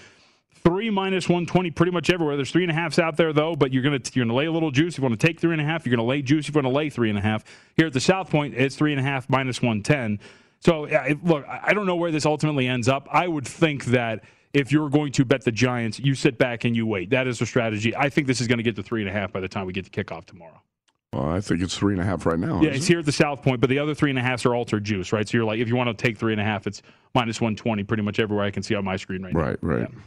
[0.62, 2.36] Three minus one twenty pretty much everywhere.
[2.36, 4.52] There's three and a halfs out there though, but you're gonna you're gonna lay a
[4.52, 5.86] little juice if you want to take three and a half.
[5.86, 7.44] You're gonna lay juice if you want to lay three and a half.
[7.76, 10.18] Here at the South Point, it's three and a half minus one ten.
[10.60, 13.08] So yeah, it- look, I don't know where this ultimately ends up.
[13.10, 16.74] I would think that if you're going to bet the Giants, you sit back and
[16.76, 17.10] you wait.
[17.10, 17.96] That is the strategy.
[17.96, 19.64] I think this is going to get to three and a half by the time
[19.64, 20.60] we get to kickoff tomorrow.
[21.12, 22.60] Well, I think it's three and a half right now.
[22.60, 22.88] Yeah, it's it?
[22.88, 25.12] here at the South Point, but the other three and a halfs are altered juice,
[25.12, 25.26] right?
[25.28, 26.82] So you're like, if you want to take three and a half, it's
[27.14, 29.40] minus one twenty pretty much everywhere I can see on my screen right now.
[29.40, 29.80] Right, right.
[29.92, 30.00] Yeah,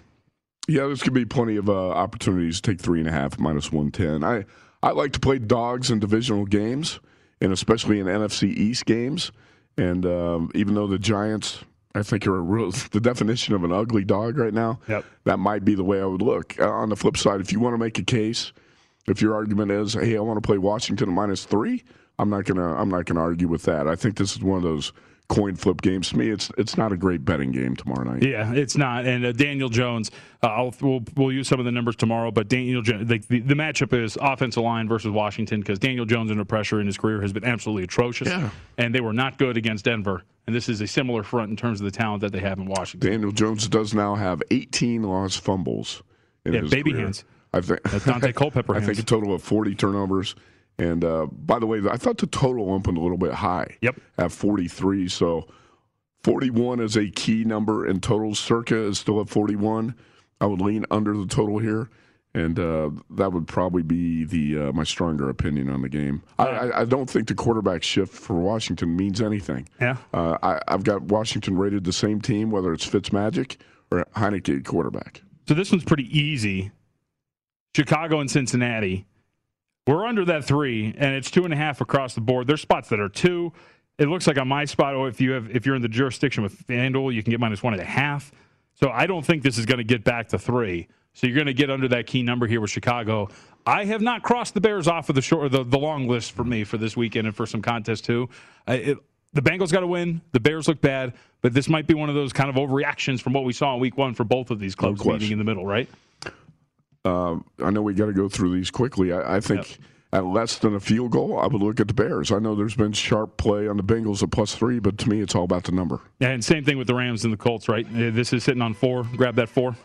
[0.68, 3.72] there's going to be plenty of uh, opportunities to take three and a half minus
[3.72, 4.24] one ten.
[4.24, 4.46] I
[4.82, 7.00] I like to play dogs in divisional games,
[7.42, 9.32] and especially in NFC East games.
[9.78, 11.60] And um, even though the Giants,
[11.96, 15.06] I think, are a real, the definition of an ugly dog right now, Yep.
[15.24, 16.60] that might be the way I would look.
[16.60, 18.52] Uh, on the flip side, if you want to make a case,
[19.08, 21.84] if your argument is, hey, I want to play Washington at minus three,
[22.20, 23.88] I'm not gonna I'm not gonna argue with that.
[23.88, 24.94] I think this is one of those
[25.34, 26.10] coin flip games.
[26.10, 28.24] To me, it's it's not a great betting game tomorrow night.
[28.24, 29.06] Yeah, it's not.
[29.06, 30.12] And uh, Daniel Jones,
[30.44, 33.40] uh, I'll, we'll, we'll use some of the numbers tomorrow, but Daniel Jones, the, the,
[33.40, 37.22] the matchup is offensive line versus Washington because Daniel Jones under pressure in his career
[37.22, 38.28] has been absolutely atrocious.
[38.28, 38.50] Yeah.
[38.78, 40.24] And they were not good against Denver.
[40.46, 42.66] And this is a similar front in terms of the talent that they have in
[42.66, 43.10] Washington.
[43.10, 46.04] Daniel Jones does now have 18 lost fumbles.
[46.46, 47.04] In Yeah, his baby career.
[47.04, 47.24] hands.
[47.54, 50.36] I think That's Daunte Culpepper I think a total of 40 turnovers.
[50.80, 53.78] And uh, by the way, I thought the total opened a little bit high.
[53.82, 54.00] Yep.
[54.18, 55.08] At 43.
[55.08, 55.48] So
[56.24, 59.96] 41 is a key number, and total circa is still at 41.
[60.42, 61.90] I would lean under the total here.
[62.36, 66.24] And uh, that would probably be the uh, my stronger opinion on the game.
[66.40, 69.70] I, I, I don't think the quarterback shift for Washington means anything.
[69.80, 69.98] Yeah.
[70.12, 73.58] Uh, I, I've got Washington rated the same team, whether it's Fitzmagic
[73.92, 75.22] or Heineke quarterback.
[75.48, 76.72] So this one's pretty easy.
[77.76, 79.06] Chicago and Cincinnati.
[79.86, 82.48] We're under that three, and it's two and a half across the board.
[82.48, 83.52] There's spots that are two.
[83.98, 86.42] It looks like on my spot, or if you have, if you're in the jurisdiction
[86.42, 88.32] with FanDuel, you can get minus one and a half.
[88.76, 90.88] So I don't think this is going to get back to three.
[91.14, 93.30] So you're going to get under that key number here with Chicago.
[93.66, 96.44] I have not crossed the Bears off of the short, the, the long list for
[96.44, 98.30] me for this weekend and for some contests too.
[98.66, 98.98] I, it,
[99.34, 100.22] the Bengals got to win.
[100.32, 103.34] The Bears look bad, but this might be one of those kind of overreactions from
[103.34, 105.66] what we saw in Week One for both of these clubs meeting in the middle,
[105.66, 105.90] right?
[107.06, 109.12] Um, I know we got to go through these quickly.
[109.12, 109.78] I, I think
[110.14, 112.32] at less than a field goal, I would look at the Bears.
[112.32, 115.22] I know there's been sharp play on the Bengals at plus three, but to me,
[115.22, 116.00] it's all about the number.
[116.22, 117.86] And same thing with the Rams and the Colts, right?
[117.88, 119.04] Uh, This is sitting on four.
[119.18, 119.76] Grab that four.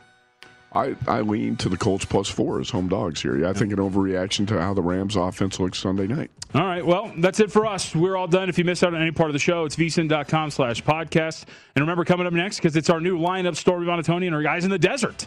[0.75, 3.39] I, I lean to the Colts plus four as home dogs here.
[3.39, 6.31] Yeah, I think an overreaction to how the Rams offense looks Sunday night.
[6.55, 7.97] All right, well, that's it for us.
[7.97, 8.51] We're all done.
[8.51, 11.47] If you missed out on any part of the show, it's vsin.com slash podcast.
[11.75, 14.65] And remember, coming up next, because it's our new lineup, Stormy Buonantony and our guys
[14.65, 15.27] in the desert.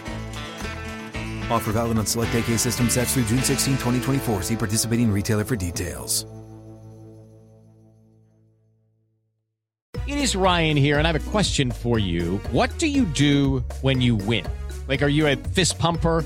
[1.51, 4.41] Offer valid on select AK system sets through June 16, 2024.
[4.41, 6.25] See participating retailer for details.
[10.07, 12.37] It is Ryan here, and I have a question for you.
[12.51, 14.45] What do you do when you win?
[14.87, 16.25] Like, are you a fist pumper?